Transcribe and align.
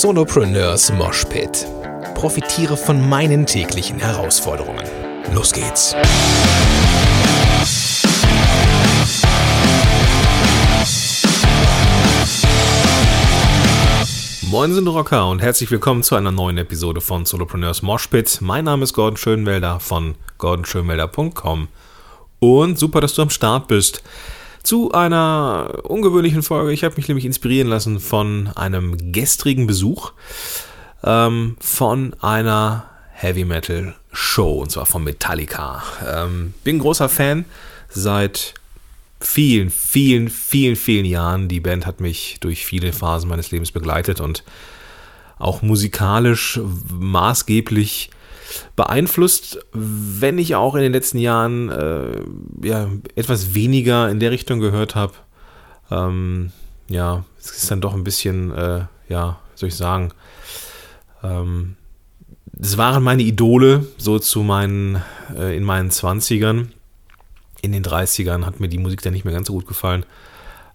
Solopreneurs 0.00 0.90
Moshpit. 0.90 1.66
Profitiere 2.14 2.78
von 2.78 3.10
meinen 3.10 3.44
täglichen 3.44 3.98
Herausforderungen. 3.98 4.82
Los 5.34 5.52
geht's! 5.52 5.94
Moin 14.40 14.72
sind 14.72 14.88
Rocker 14.88 15.28
und 15.28 15.42
herzlich 15.42 15.70
willkommen 15.70 16.02
zu 16.02 16.14
einer 16.14 16.32
neuen 16.32 16.56
Episode 16.56 17.02
von 17.02 17.26
Solopreneurs 17.26 17.82
Moshpit. 17.82 18.38
Mein 18.40 18.64
Name 18.64 18.84
ist 18.84 18.94
Gordon 18.94 19.18
Schönwelder 19.18 19.78
von 19.78 20.14
gordonschönwelder.com 20.38 21.68
und 22.38 22.78
super, 22.78 23.02
dass 23.02 23.12
du 23.12 23.20
am 23.20 23.30
Start 23.30 23.68
bist 23.68 24.02
zu 24.62 24.92
einer 24.92 25.80
ungewöhnlichen 25.84 26.42
Folge. 26.42 26.72
Ich 26.72 26.84
habe 26.84 26.96
mich 26.96 27.08
nämlich 27.08 27.24
inspirieren 27.24 27.68
lassen 27.68 28.00
von 28.00 28.48
einem 28.54 29.12
gestrigen 29.12 29.66
Besuch 29.66 30.12
ähm, 31.04 31.56
von 31.60 32.14
einer 32.20 32.88
Heavy 33.12 33.44
Metal 33.44 33.94
Show 34.12 34.60
und 34.60 34.70
zwar 34.70 34.86
von 34.86 35.04
Metallica. 35.04 35.82
Ähm, 36.06 36.54
bin 36.64 36.78
großer 36.78 37.08
Fan 37.08 37.44
seit 37.88 38.54
vielen, 39.20 39.70
vielen, 39.70 40.28
vielen, 40.28 40.76
vielen 40.76 41.06
Jahren. 41.06 41.48
Die 41.48 41.60
Band 41.60 41.86
hat 41.86 42.00
mich 42.00 42.38
durch 42.40 42.66
viele 42.66 42.92
Phasen 42.92 43.28
meines 43.28 43.50
Lebens 43.50 43.72
begleitet 43.72 44.20
und 44.20 44.42
auch 45.38 45.62
musikalisch 45.62 46.60
maßgeblich 46.92 48.10
beeinflusst, 48.76 49.58
wenn 49.72 50.38
ich 50.38 50.54
auch 50.54 50.74
in 50.74 50.82
den 50.82 50.92
letzten 50.92 51.18
Jahren 51.18 51.70
äh, 51.70 52.20
ja, 52.66 52.88
etwas 53.14 53.54
weniger 53.54 54.10
in 54.10 54.20
der 54.20 54.30
Richtung 54.30 54.60
gehört 54.60 54.94
habe. 54.94 55.14
Ähm, 55.90 56.52
ja, 56.88 57.24
es 57.38 57.50
ist 57.50 57.70
dann 57.70 57.80
doch 57.80 57.94
ein 57.94 58.04
bisschen, 58.04 58.52
äh, 58.52 58.84
ja, 59.08 59.38
soll 59.54 59.68
ich 59.68 59.76
sagen, 59.76 60.12
ähm, 61.22 61.76
das 62.52 62.76
waren 62.76 63.02
meine 63.02 63.22
Idole, 63.22 63.86
so 63.98 64.18
zu 64.18 64.42
meinen, 64.42 65.02
äh, 65.36 65.56
in 65.56 65.64
meinen 65.64 65.90
20ern. 65.90 66.68
In 67.60 67.72
den 67.72 67.84
30ern 67.84 68.44
hat 68.44 68.60
mir 68.60 68.68
die 68.68 68.78
Musik 68.78 69.02
dann 69.02 69.12
nicht 69.12 69.24
mehr 69.24 69.34
ganz 69.34 69.48
so 69.48 69.54
gut 69.54 69.66
gefallen. 69.66 70.04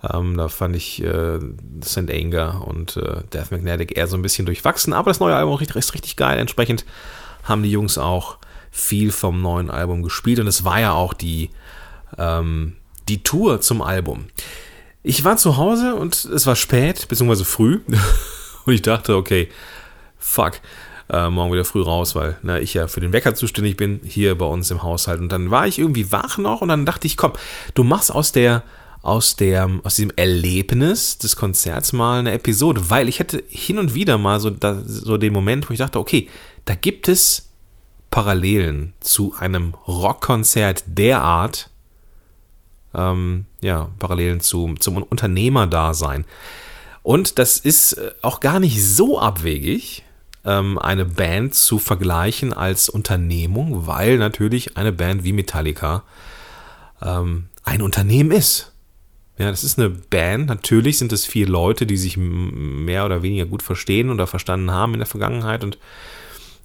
Ähm, 0.03 0.37
da 0.37 0.47
fand 0.47 0.75
ich 0.75 1.03
äh, 1.03 1.39
St. 1.83 2.11
Anger 2.11 2.65
und 2.67 2.97
äh, 2.97 3.21
Death 3.33 3.51
Magnetic 3.51 3.97
eher 3.97 4.07
so 4.07 4.15
ein 4.15 4.21
bisschen 4.21 4.45
durchwachsen, 4.45 4.93
aber 4.93 5.09
das 5.09 5.19
neue 5.19 5.35
Album 5.35 5.59
ist 5.59 5.93
richtig 5.93 6.15
geil. 6.15 6.37
Entsprechend 6.37 6.85
haben 7.47 7.63
die 7.63 7.71
Jungs 7.71 7.97
auch 7.97 8.37
viel 8.71 9.11
vom 9.11 9.41
neuen 9.41 9.69
Album 9.69 10.03
gespielt 10.03 10.39
und 10.39 10.47
es 10.47 10.63
war 10.63 10.79
ja 10.79 10.93
auch 10.93 11.13
die, 11.13 11.49
ähm, 12.17 12.75
die 13.07 13.23
Tour 13.23 13.61
zum 13.61 13.81
Album. 13.81 14.27
Ich 15.03 15.23
war 15.23 15.37
zu 15.37 15.57
Hause 15.57 15.95
und 15.95 16.25
es 16.25 16.45
war 16.45 16.55
spät, 16.55 17.07
beziehungsweise 17.07 17.45
früh 17.45 17.79
und 18.65 18.73
ich 18.73 18.81
dachte, 18.81 19.15
okay, 19.15 19.49
fuck, 20.17 20.59
äh, 21.09 21.29
morgen 21.29 21.53
wieder 21.53 21.65
früh 21.65 21.81
raus, 21.81 22.15
weil 22.15 22.37
na, 22.43 22.59
ich 22.59 22.73
ja 22.73 22.87
für 22.87 22.99
den 22.99 23.13
Wecker 23.13 23.33
zuständig 23.33 23.77
bin, 23.77 24.01
hier 24.03 24.37
bei 24.37 24.45
uns 24.45 24.69
im 24.71 24.83
Haushalt. 24.83 25.21
Und 25.21 25.31
dann 25.31 25.51
war 25.51 25.67
ich 25.67 25.79
irgendwie 25.79 26.11
wach 26.11 26.37
noch 26.37 26.61
und 26.61 26.67
dann 26.67 26.85
dachte 26.85 27.07
ich, 27.07 27.17
komm, 27.17 27.33
du 27.73 27.83
machst 27.83 28.11
aus 28.11 28.31
der 28.31 28.63
aus, 29.03 29.37
der, 29.37 29.69
aus 29.83 29.95
diesem 29.95 30.11
Erlebnis 30.17 31.17
des 31.17 31.37
Konzerts 31.37 31.93
mal 31.93 32.19
eine 32.19 32.33
Episode, 32.33 32.89
weil 32.89 33.07
ich 33.07 33.19
hätte 33.19 33.41
hin 33.47 33.77
und 33.77 33.93
wieder 33.93 34.17
mal 34.17 34.41
so, 34.41 34.49
da, 34.49 34.81
so 34.85 35.17
den 35.17 35.31
Moment, 35.31 35.69
wo 35.69 35.73
ich 35.73 35.79
dachte, 35.79 35.99
okay, 35.99 36.27
da 36.67 36.75
gibt 36.75 37.07
es 37.07 37.49
Parallelen 38.11 38.93
zu 38.99 39.33
einem 39.37 39.73
Rockkonzert 39.87 40.83
der 40.85 41.21
Art, 41.21 41.69
ähm, 42.93 43.45
ja, 43.61 43.89
Parallelen 43.99 44.41
zu, 44.41 44.75
zum 44.79 44.97
Unternehmerdasein. 44.97 46.25
Und 47.03 47.39
das 47.39 47.57
ist 47.57 47.93
äh, 47.93 48.11
auch 48.21 48.41
gar 48.41 48.59
nicht 48.59 48.83
so 48.83 49.19
abwegig, 49.19 50.03
ähm, 50.43 50.77
eine 50.77 51.05
Band 51.05 51.55
zu 51.55 51.79
vergleichen 51.79 52.53
als 52.53 52.89
Unternehmung, 52.89 53.87
weil 53.87 54.17
natürlich 54.17 54.77
eine 54.77 54.91
Band 54.91 55.23
wie 55.23 55.33
Metallica 55.33 56.03
ähm, 57.01 57.47
ein 57.63 57.81
Unternehmen 57.81 58.31
ist. 58.31 58.73
Ja, 59.37 59.51
das 59.51 59.63
ist 59.63 59.77
eine 59.77 59.89
Band. 59.89 60.47
Natürlich 60.47 60.97
sind 60.97 61.13
es 61.13 61.25
vier 61.25 61.47
Leute, 61.47 61.85
die 61.85 61.97
sich 61.97 62.17
mehr 62.17 63.05
oder 63.05 63.21
weniger 63.21 63.45
gut 63.45 63.61
verstehen 63.61 64.09
oder 64.09 64.25
verstanden 64.25 64.71
haben 64.71 64.93
in 64.93 64.99
der 64.99 65.07
Vergangenheit 65.07 65.63
und 65.63 65.77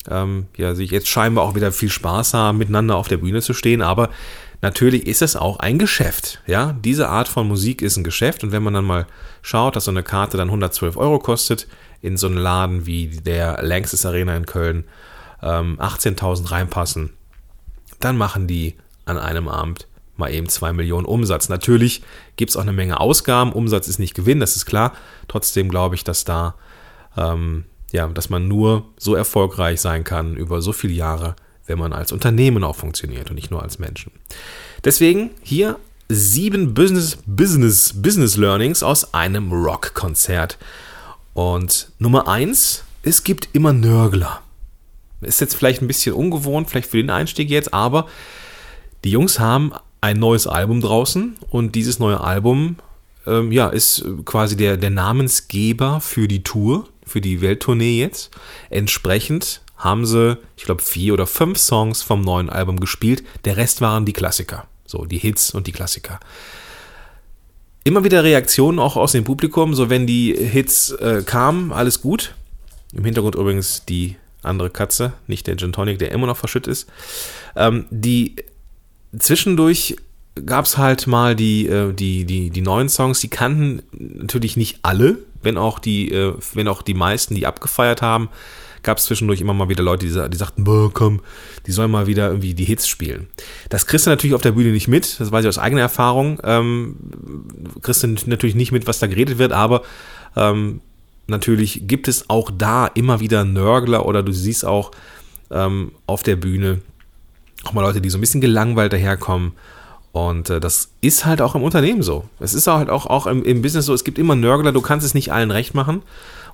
ähm, 0.08 0.46
ja, 0.56 0.74
sich 0.74 0.90
jetzt 0.90 1.08
scheinbar 1.08 1.44
auch 1.44 1.54
wieder 1.54 1.72
viel 1.72 1.88
Spaß 1.88 2.34
haben, 2.34 2.58
miteinander 2.58 2.96
auf 2.96 3.08
der 3.08 3.18
Bühne 3.18 3.40
zu 3.40 3.54
stehen. 3.54 3.82
Aber 3.82 4.10
natürlich 4.60 5.06
ist 5.06 5.22
es 5.22 5.36
auch 5.36 5.58
ein 5.58 5.78
Geschäft. 5.78 6.42
Ja, 6.46 6.74
diese 6.84 7.08
Art 7.08 7.28
von 7.28 7.46
Musik 7.46 7.82
ist 7.82 7.96
ein 7.96 8.04
Geschäft. 8.04 8.42
Und 8.44 8.52
wenn 8.52 8.62
man 8.62 8.74
dann 8.74 8.84
mal 8.84 9.06
schaut, 9.42 9.76
dass 9.76 9.84
so 9.84 9.90
eine 9.90 10.02
Karte 10.02 10.36
dann 10.36 10.48
112 10.48 10.96
Euro 10.96 11.18
kostet, 11.18 11.68
in 12.00 12.16
so 12.16 12.26
einen 12.26 12.36
Laden 12.36 12.86
wie 12.86 13.08
der 13.08 13.62
Lanxess 13.62 14.04
Arena 14.04 14.36
in 14.36 14.46
Köln 14.46 14.84
ähm, 15.42 15.78
18.000 15.80 16.50
reinpassen, 16.50 17.10
dann 18.00 18.16
machen 18.16 18.46
die 18.46 18.74
an 19.04 19.18
einem 19.18 19.48
Abend 19.48 19.86
mal 20.16 20.32
eben 20.32 20.48
2 20.48 20.72
Millionen 20.72 21.06
Umsatz. 21.06 21.48
Natürlich 21.48 22.02
gibt 22.36 22.50
es 22.50 22.56
auch 22.56 22.62
eine 22.62 22.72
Menge 22.72 23.00
Ausgaben. 23.00 23.52
Umsatz 23.52 23.88
ist 23.88 23.98
nicht 23.98 24.14
Gewinn, 24.14 24.40
das 24.40 24.56
ist 24.56 24.66
klar. 24.66 24.92
Trotzdem 25.28 25.68
glaube 25.68 25.94
ich, 25.94 26.04
dass 26.04 26.24
da 26.24 26.54
ähm, 27.16 27.64
ja, 27.92 28.06
dass 28.08 28.30
man 28.30 28.48
nur 28.48 28.86
so 28.98 29.14
erfolgreich 29.14 29.80
sein 29.80 30.04
kann 30.04 30.36
über 30.36 30.62
so 30.62 30.72
viele 30.72 30.94
Jahre, 30.94 31.36
wenn 31.66 31.78
man 31.78 31.92
als 31.92 32.12
Unternehmen 32.12 32.64
auch 32.64 32.76
funktioniert 32.76 33.30
und 33.30 33.36
nicht 33.36 33.50
nur 33.50 33.62
als 33.62 33.78
Menschen. 33.78 34.12
Deswegen 34.84 35.30
hier 35.42 35.78
sieben 36.08 36.74
Business, 36.74 37.18
Business, 37.26 37.92
Business 37.94 38.36
Learnings 38.36 38.82
aus 38.82 39.14
einem 39.14 39.52
Rockkonzert. 39.52 40.58
Und 41.34 41.92
Nummer 41.98 42.28
eins, 42.28 42.84
es 43.02 43.24
gibt 43.24 43.48
immer 43.52 43.72
Nörgler. 43.72 44.42
Ist 45.20 45.40
jetzt 45.40 45.54
vielleicht 45.54 45.82
ein 45.82 45.86
bisschen 45.86 46.14
ungewohnt, 46.14 46.68
vielleicht 46.68 46.90
für 46.90 46.96
den 46.96 47.10
Einstieg 47.10 47.48
jetzt, 47.48 47.72
aber 47.72 48.06
die 49.04 49.10
Jungs 49.10 49.38
haben 49.38 49.72
ein 50.00 50.18
neues 50.18 50.46
Album 50.46 50.80
draußen 50.80 51.36
und 51.48 51.74
dieses 51.74 51.98
neue 51.98 52.20
Album 52.20 52.76
ähm, 53.26 53.52
ja, 53.52 53.68
ist 53.68 54.04
quasi 54.24 54.56
der, 54.56 54.76
der 54.76 54.90
Namensgeber 54.90 56.00
für 56.00 56.26
die 56.26 56.42
Tour, 56.42 56.88
für 57.06 57.20
die 57.20 57.40
Welttournee 57.40 57.98
jetzt. 57.98 58.30
Entsprechend 58.70 59.62
haben 59.76 60.06
sie, 60.06 60.38
ich 60.56 60.64
glaube, 60.64 60.82
vier 60.82 61.12
oder 61.12 61.26
fünf 61.26 61.58
Songs 61.58 62.02
vom 62.02 62.20
neuen 62.20 62.50
Album 62.50 62.78
gespielt. 62.78 63.24
Der 63.44 63.56
Rest 63.56 63.80
waren 63.80 64.04
die 64.04 64.12
Klassiker. 64.12 64.66
So, 64.86 65.04
die 65.04 65.18
Hits 65.18 65.52
und 65.52 65.66
die 65.66 65.72
Klassiker. 65.72 66.20
Immer 67.84 68.04
wieder 68.04 68.22
Reaktionen 68.22 68.78
auch 68.78 68.96
aus 68.96 69.12
dem 69.12 69.24
Publikum, 69.24 69.74
so 69.74 69.90
wenn 69.90 70.06
die 70.06 70.34
Hits 70.34 70.92
äh, 70.92 71.22
kamen, 71.26 71.72
alles 71.72 72.00
gut. 72.00 72.34
Im 72.92 73.04
Hintergrund 73.04 73.34
übrigens 73.34 73.84
die 73.86 74.16
andere 74.42 74.70
Katze, 74.70 75.14
nicht 75.26 75.46
der 75.46 75.56
Gin 75.56 75.72
Tonic, 75.72 75.98
der 75.98 76.12
immer 76.12 76.26
noch 76.26 76.36
verschüttet 76.36 76.72
ist. 76.72 76.88
Ähm, 77.56 77.86
die 77.90 78.36
zwischendurch 79.18 79.96
gab 80.46 80.64
es 80.64 80.78
halt 80.78 81.06
mal 81.06 81.36
die, 81.36 81.66
äh, 81.66 81.92
die, 81.92 82.24
die, 82.24 82.50
die 82.50 82.60
neuen 82.62 82.88
Songs, 82.88 83.20
die 83.20 83.28
kannten 83.28 83.82
natürlich 83.92 84.56
nicht 84.56 84.78
alle, 84.82 85.18
wenn 85.42 85.58
auch 85.58 85.78
die, 85.78 86.10
äh, 86.10 86.34
wenn 86.54 86.68
auch 86.68 86.82
die 86.82 86.94
meisten, 86.94 87.34
die 87.34 87.46
abgefeiert 87.46 88.02
haben, 88.02 88.28
gab 88.82 88.98
es 88.98 89.04
zwischendurch 89.04 89.40
immer 89.40 89.54
mal 89.54 89.68
wieder 89.68 89.82
Leute, 89.82 90.06
die, 90.06 90.30
die 90.30 90.36
sagten, 90.36 90.64
boah, 90.64 90.92
komm, 90.92 91.20
die 91.66 91.72
sollen 91.72 91.90
mal 91.90 92.06
wieder 92.06 92.28
irgendwie 92.28 92.54
die 92.54 92.64
Hits 92.64 92.88
spielen. 92.88 93.28
Das 93.68 93.86
kriegst 93.86 94.06
du 94.06 94.10
natürlich 94.10 94.34
auf 94.34 94.42
der 94.42 94.52
Bühne 94.52 94.72
nicht 94.72 94.88
mit, 94.88 95.20
das 95.20 95.30
weiß 95.30 95.44
ich 95.44 95.48
aus 95.48 95.58
eigener 95.58 95.82
Erfahrung. 95.82 96.40
Ähm, 96.42 96.96
kriegst 97.82 98.02
du 98.02 98.08
natürlich 98.26 98.56
nicht 98.56 98.72
mit, 98.72 98.86
was 98.86 98.98
da 98.98 99.06
geredet 99.06 99.38
wird, 99.38 99.52
aber 99.52 99.82
ähm, 100.34 100.80
natürlich 101.26 101.86
gibt 101.86 102.08
es 102.08 102.28
auch 102.28 102.50
da 102.56 102.86
immer 102.86 103.20
wieder 103.20 103.44
Nörgler 103.44 104.06
oder 104.06 104.22
du 104.22 104.32
siehst 104.32 104.64
auch 104.64 104.90
ähm, 105.50 105.92
auf 106.06 106.22
der 106.22 106.36
Bühne 106.36 106.80
auch 107.64 107.74
mal 107.74 107.82
Leute, 107.82 108.00
die 108.00 108.10
so 108.10 108.18
ein 108.18 108.20
bisschen 108.20 108.40
gelangweilt 108.40 108.92
daherkommen 108.92 109.52
und 110.12 110.50
äh, 110.50 110.60
das 110.60 110.90
ist 111.00 111.24
halt 111.24 111.40
auch 111.40 111.54
im 111.54 111.62
Unternehmen 111.62 112.02
so. 112.02 112.24
Es 112.38 112.54
ist 112.54 112.66
halt 112.66 112.90
auch, 112.90 113.06
auch 113.06 113.26
im, 113.26 113.42
im, 113.44 113.62
Business 113.62 113.86
so, 113.86 113.94
es 113.94 114.04
gibt 114.04 114.18
immer 114.18 114.36
Nörgler, 114.36 114.72
du 114.72 114.82
kannst 114.82 115.06
es 115.06 115.14
nicht 115.14 115.32
allen 115.32 115.50
recht 115.50 115.74
machen. 115.74 116.02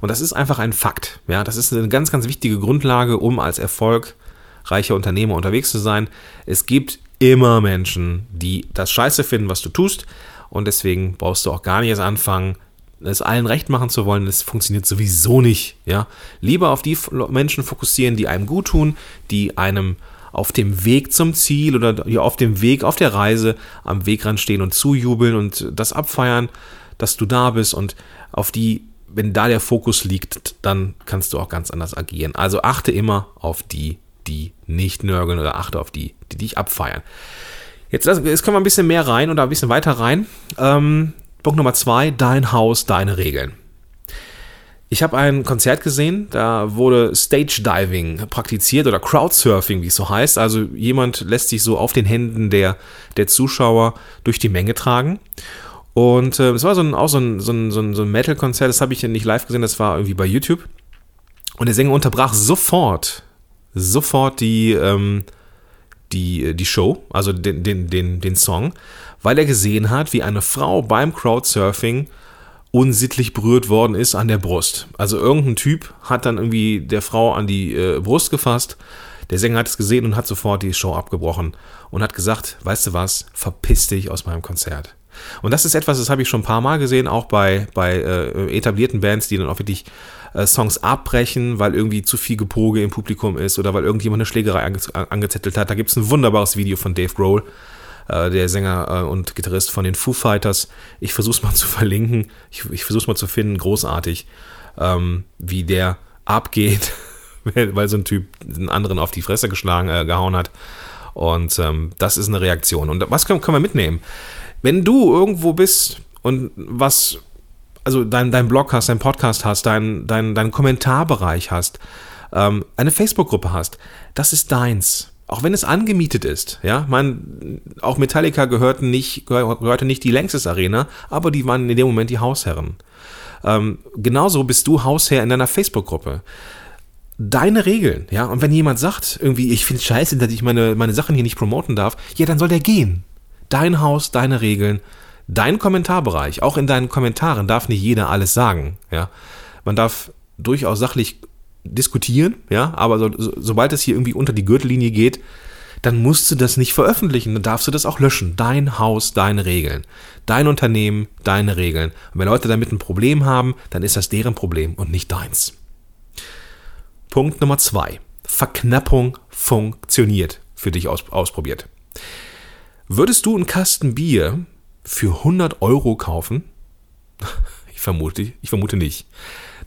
Und 0.01 0.09
das 0.09 0.21
ist 0.21 0.33
einfach 0.33 0.61
ein 0.61 0.73
Fakt. 0.73 1.19
Ja, 1.27 1.43
das 1.43 1.57
ist 1.57 1.73
eine 1.73 1.89
ganz, 1.89 2.13
ganz 2.13 2.29
wichtige 2.29 2.61
Grundlage, 2.61 3.19
um 3.19 3.41
als 3.41 3.59
erfolgreicher 3.59 4.95
Unternehmer 4.95 5.35
unterwegs 5.35 5.71
zu 5.71 5.79
sein. 5.79 6.09
Es 6.47 6.67
gibt 6.67 7.01
immer 7.19 7.61
Menschen, 7.61 8.27
die 8.31 8.67
das 8.75 8.93
scheiße 8.93 9.25
finden, 9.25 9.49
was 9.49 9.61
du 9.61 9.71
tust. 9.71 10.07
Und 10.51 10.67
deswegen 10.67 11.17
brauchst 11.17 11.45
du 11.45 11.51
auch 11.51 11.63
gar 11.63 11.81
nicht 11.81 11.91
erst 11.91 12.01
anfangen, 12.01 12.57
es 13.01 13.23
allen 13.23 13.47
recht 13.47 13.69
machen 13.69 13.91
zu 13.91 14.07
wollen. 14.07 14.25
Das 14.25 14.43
funktioniert 14.43 14.87
sowieso 14.87 15.41
nicht. 15.41 15.77
Ja, 15.85 16.07
lieber 16.41 16.71
auf 16.71 16.83
die 16.83 16.97
Menschen 17.29 17.65
fokussieren, 17.65 18.17
die 18.17 18.29
einem 18.29 18.47
gut 18.47 18.69
tun, 18.69 18.97
die 19.33 19.59
einem 19.59 19.97
auf 20.39 20.53
dem 20.53 20.85
Weg 20.85 21.13
zum 21.13 21.35
Ziel 21.35 21.77
oder 21.77 22.05
auf 22.23 22.37
dem 22.37 22.61
Weg, 22.61 22.85
auf 22.85 22.97
der 22.97 23.13
Reise 23.13 23.57
am 23.85 24.07
Wegrand 24.07 24.41
stehen 24.41 24.63
und 24.63 24.73
zujubeln 24.73 25.35
und 25.35 25.69
das 25.73 25.93
abfeiern, 25.93 26.49
dass 26.97 27.17
du 27.17 27.27
da 27.27 27.51
bist 27.51 27.75
und 27.75 27.97
auf 28.33 28.53
die, 28.53 28.85
wenn 29.09 29.33
da 29.33 29.49
der 29.49 29.61
Fokus 29.61 30.05
liegt, 30.05 30.55
dann 30.63 30.95
kannst 31.07 31.33
du 31.33 31.39
auch 31.39 31.49
ganz 31.49 31.71
anders 31.71 31.97
agieren. 31.97 32.35
Also 32.35 32.63
achte 32.63 32.93
immer 32.93 33.29
auf 33.35 33.63
die, 33.63 33.99
die 34.27 34.53
nicht 34.67 35.05
nörgeln 35.05 35.39
oder 35.39 35.57
achte 35.57 35.81
auf 35.81 35.91
die, 35.91 36.15
die 36.33 36.37
dich 36.37 36.57
abfeiern. 36.57 37.03
Jetzt, 37.91 38.07
jetzt 38.07 38.43
können 38.43 38.55
wir 38.55 38.61
ein 38.61 38.65
bisschen 38.65 38.87
mehr 38.87 39.07
rein 39.07 39.31
oder 39.31 39.43
ein 39.43 39.49
bisschen 39.49 39.71
weiter 39.71 39.93
rein. 39.93 40.27
Ähm, 40.59 41.15
Punkt 41.43 41.57
Nummer 41.57 41.75
zwei, 41.75 42.11
dein 42.11 42.53
Haus, 42.53 42.85
deine 42.85 43.17
Regeln. 43.17 43.55
Ich 44.91 45.03
habe 45.03 45.19
ein 45.19 45.45
Konzert 45.45 45.83
gesehen, 45.83 46.29
da 46.31 46.75
wurde 46.75 47.15
Stage 47.15 47.61
Diving 47.63 48.27
praktiziert 48.31 48.87
oder 48.87 48.99
Crowdsurfing, 48.99 49.83
wie 49.83 49.89
es 49.89 49.97
so 49.97 50.09
heißt. 50.09 50.39
Also 50.39 50.63
jemand 50.75 51.21
lässt 51.21 51.51
sich 51.51 51.63
so 51.63 51.77
auf 51.77 51.93
den 51.93 52.07
Händen 52.07 52.49
der, 52.49 52.77
der 53.19 53.27
Zuschauer 53.27 53.95
durch 54.25 54.39
die 54.39 54.49
Menge 54.49 54.73
tragen. 54.73 55.21
Und 55.93 56.39
äh, 56.39 56.53
es 56.53 56.65
war 56.65 56.75
so 56.75 56.81
ein, 56.81 56.95
auch 56.95 57.09
so 57.09 57.19
ein, 57.19 57.41
so 57.41 57.53
ein, 57.53 57.71
so 57.71 57.81
ein, 57.81 58.11
Metal-Konzert, 58.11 58.69
das 58.69 58.81
habe 58.81 58.95
ich 58.95 59.03
nicht 59.03 59.25
live 59.25 59.47
gesehen, 59.47 59.63
das 59.63 59.79
war 59.79 59.97
irgendwie 59.97 60.15
bei 60.15 60.25
YouTube. 60.25 60.65
Und 61.59 61.67
der 61.67 61.75
Sänger 61.75 61.93
unterbrach 61.93 62.33
sofort, 62.33 63.25
sofort 63.75 64.41
die, 64.41 64.73
ähm, 64.73 65.25
die, 66.13 66.55
die 66.55 66.67
Show, 66.67 67.03
also 67.11 67.33
den, 67.33 67.63
den, 67.63 67.91
den, 67.91 68.21
den 68.21 68.37
Song, 68.37 68.73
weil 69.23 69.39
er 69.39 69.45
gesehen 69.45 69.91
hat, 69.91 70.13
wie 70.13 70.23
eine 70.23 70.41
Frau 70.41 70.83
beim 70.83 71.15
Crowdsurfing 71.15 72.07
unsittlich 72.71 73.33
berührt 73.33 73.69
worden 73.69 73.95
ist 73.95 74.15
an 74.15 74.29
der 74.29 74.39
Brust. 74.39 74.89
Also 74.99 75.19
irgendein 75.19 75.57
Typ 75.57 75.93
hat 76.03 76.27
dann 76.27 76.39
irgendwie 76.39 76.81
der 76.81 77.03
Frau 77.03 77.33
an 77.33 77.47
die 77.47 77.75
äh, 77.75 78.01
Brust 78.01 78.31
gefasst. 78.31 78.77
Der 79.31 79.39
Sänger 79.39 79.59
hat 79.59 79.69
es 79.69 79.77
gesehen 79.77 80.05
und 80.05 80.17
hat 80.17 80.27
sofort 80.27 80.63
die 80.63 80.73
Show 80.73 80.95
abgebrochen 80.95 81.57
und 81.91 82.03
hat 82.03 82.15
gesagt, 82.15 82.59
weißt 82.63 82.89
du 82.89 82.93
was, 82.93 83.27
verpiss 83.33 83.87
dich 83.87 84.11
aus 84.11 84.27
meinem 84.27 84.43
Konzert. 84.43 84.95
Und 85.43 85.51
das 85.51 85.65
ist 85.65 85.75
etwas, 85.75 85.99
das 85.99 86.11
habe 86.11 86.23
ich 86.23 86.29
schon 86.29 86.41
ein 86.41 86.45
paar 86.45 86.61
Mal 86.61 86.79
gesehen, 86.79 87.09
auch 87.09 87.27
bei, 87.27 87.67
bei 87.75 87.97
äh, 87.97 88.57
etablierten 88.57 89.01
Bands, 89.01 89.29
die 89.29 89.37
dann 89.37 89.49
auch 89.49 89.59
wirklich 89.59 89.85
äh, 90.35 90.47
Songs 90.47 90.83
abbrechen, 90.83 91.59
weil 91.59 91.75
irgendwie 91.75 92.03
zu 92.03 92.17
viel 92.17 92.37
Gepoge 92.37 92.83
im 92.83 92.91
Publikum 92.91 93.37
ist 93.37 93.59
oder 93.59 93.75
weil 93.75 93.85
irgendjemand 93.85 94.21
eine 94.21 94.27
Schlägerei 94.27 94.63
ange 94.65 94.79
angezettelt 95.11 95.57
hat. 95.57 95.71
Da 95.71 95.75
gibt 95.75 95.91
es 95.91 95.97
ein 95.97 96.09
wunderbares 96.11 96.57
Video 96.57 96.77
von 96.77 96.95
Dave 96.95 97.15
Grohl, 97.15 97.43
äh, 98.09 98.31
der 98.31 98.49
Sänger 98.49 98.89
äh, 98.89 99.03
und 99.03 99.35
Gitarrist 99.35 99.71
von 99.71 99.85
den 99.85 99.95
Foo 99.95 100.13
Fighters. 100.13 100.69
Ich 101.01 101.13
versuche 101.13 101.37
es 101.37 101.43
mal 101.43 101.55
zu 101.55 101.67
verlinken, 101.67 102.31
ich, 102.51 102.65
ich 102.71 102.85
versuche 102.85 103.03
es 103.03 103.07
mal 103.07 103.17
zu 103.17 103.27
finden, 103.27 103.59
großartig, 103.59 104.27
ähm, 104.79 105.25
wie 105.39 105.65
der 105.65 105.99
abgeht, 106.25 106.93
weil 107.45 107.89
so 107.89 107.97
ein 107.97 108.05
Typ 108.05 108.27
einen 108.43 108.69
anderen 108.69 108.99
auf 108.99 109.11
die 109.11 109.23
Fresse 109.23 109.49
geschlagen, 109.49 109.89
äh, 109.89 110.05
gehauen 110.05 110.37
hat. 110.37 110.51
Und 111.15 111.59
ähm, 111.59 111.91
das 111.99 112.17
ist 112.17 112.29
eine 112.29 112.41
Reaktion. 112.41 112.91
Und 112.91 113.05
was 113.11 113.27
können, 113.27 113.41
können 113.41 113.57
wir 113.57 113.61
mitnehmen? 113.61 114.01
Wenn 114.63 114.85
du 114.85 115.13
irgendwo 115.13 115.53
bist 115.53 116.01
und 116.23 116.53
was, 116.57 117.19
also 117.85 118.05
dein, 118.05 118.31
dein 118.31 118.49
Blog 118.49 118.73
hast, 118.73 118.89
dein 118.89 118.99
Podcast 118.99 119.45
hast, 119.45 119.67
dein, 119.67 120.07
dein, 120.07 120.35
dein 120.35 120.51
Kommentarbereich 120.51 121.51
hast, 121.51 121.81
ähm, 122.33 122.65
eine 122.77 122.91
Facebook-Gruppe 122.91 123.53
hast, 123.53 123.79
das 124.15 124.33
ist 124.33 124.53
deins. 124.53 125.13
Auch 125.29 125.43
wenn 125.43 125.55
es 125.55 125.63
angemietet 125.63 126.25
ist, 126.25 126.59
ja, 126.63 126.87
man, 126.89 127.61
auch 127.83 127.99
Metallica 127.99 128.47
gehörten 128.47 128.91
nicht, 128.91 129.27
gehörte 129.27 129.85
nicht 129.85 130.03
die 130.03 130.11
Längstes 130.11 130.47
Arena, 130.47 130.89
aber 131.11 131.31
die 131.31 131.47
waren 131.47 131.69
in 131.69 131.77
dem 131.77 131.87
Moment 131.87 132.11
die 132.11 132.19
Hausherren. 132.19 132.77
Ähm, 133.45 133.79
genauso 133.95 134.45
bist 134.45 134.67
du 134.67 134.83
Hausherr 134.83 135.23
in 135.23 135.29
deiner 135.29 135.47
Facebook-Gruppe 135.47 136.23
deine 137.19 137.67
Regeln, 137.67 138.07
ja. 138.11 138.25
Und 138.27 138.41
wenn 138.43 138.53
jemand 138.53 138.79
sagt, 138.79 139.19
irgendwie, 139.21 139.51
ich 139.53 139.67
finde 139.67 139.83
scheiße, 139.83 140.17
dass 140.17 140.31
ich 140.31 140.43
meine, 140.43 140.77
meine 140.77 140.95
Sachen 140.95 141.15
hier 141.15 141.25
nicht 141.25 141.37
promoten 141.37 141.77
darf, 141.77 141.97
ja, 142.17 142.27
dann 142.27 142.39
soll 142.39 142.49
der 142.49 142.61
gehen. 142.61 143.05
Dein 143.49 143.81
Haus, 143.81 144.13
deine 144.13 144.41
Regeln, 144.41 144.81
dein 145.27 145.59
Kommentarbereich. 145.59 146.43
Auch 146.43 146.57
in 146.57 146.67
deinen 146.67 146.89
Kommentaren 146.89 147.49
darf 147.49 147.69
nicht 147.69 147.83
jeder 147.83 148.09
alles 148.09 148.35
sagen. 148.35 148.79
Ja, 148.91 149.11
man 149.65 149.75
darf 149.75 150.13
durchaus 150.39 150.79
sachlich 150.79 151.21
diskutieren, 151.75 152.37
ja, 152.51 152.73
aber 152.77 152.99
so, 152.99 153.11
so, 153.17 153.33
sobald 153.37 153.73
es 153.73 153.83
hier 153.83 153.95
irgendwie 153.95 154.15
unter 154.15 154.33
die 154.33 154.45
Gürtellinie 154.45 154.91
geht, 154.91 155.21
dann 155.83 156.03
musst 156.03 156.31
du 156.31 156.35
das 156.35 156.57
nicht 156.57 156.73
veröffentlichen, 156.73 157.35
dann 157.35 157.43
darfst 157.43 157.67
du 157.67 157.71
das 157.71 157.87
auch 157.87 158.01
löschen. 158.01 158.35
Dein 158.37 158.79
Haus, 158.79 159.13
deine 159.13 159.45
Regeln. 159.45 159.85
Dein 160.27 160.49
Unternehmen, 160.49 161.09
deine 161.23 161.57
Regeln. 161.57 161.93
Und 162.13 162.21
wenn 162.21 162.29
Leute 162.29 162.49
damit 162.49 162.73
ein 162.73 162.79
Problem 162.79 163.25
haben, 163.25 163.55
dann 163.71 163.83
ist 163.83 163.97
das 163.97 164.09
deren 164.09 164.35
Problem 164.35 164.75
und 164.75 164.91
nicht 164.91 165.11
deins. 165.13 165.55
Punkt 167.11 167.41
Nummer 167.41 167.59
zwei. 167.59 168.01
Verknappung 168.25 169.19
funktioniert. 169.29 170.41
Für 170.55 170.73
dich 170.73 170.89
aus, 170.89 171.09
ausprobiert. 171.11 171.69
Würdest 172.89 173.27
du 173.27 173.37
einen 173.37 173.47
Kasten 173.47 173.95
Bier 173.95 174.45
für 174.83 175.19
100 175.19 175.63
Euro 175.63 175.97
kaufen? 175.97 176.45
Ich 177.79 177.83
vermute, 177.83 178.33
ich 178.43 178.49
vermute 178.49 178.77
nicht. 178.77 179.07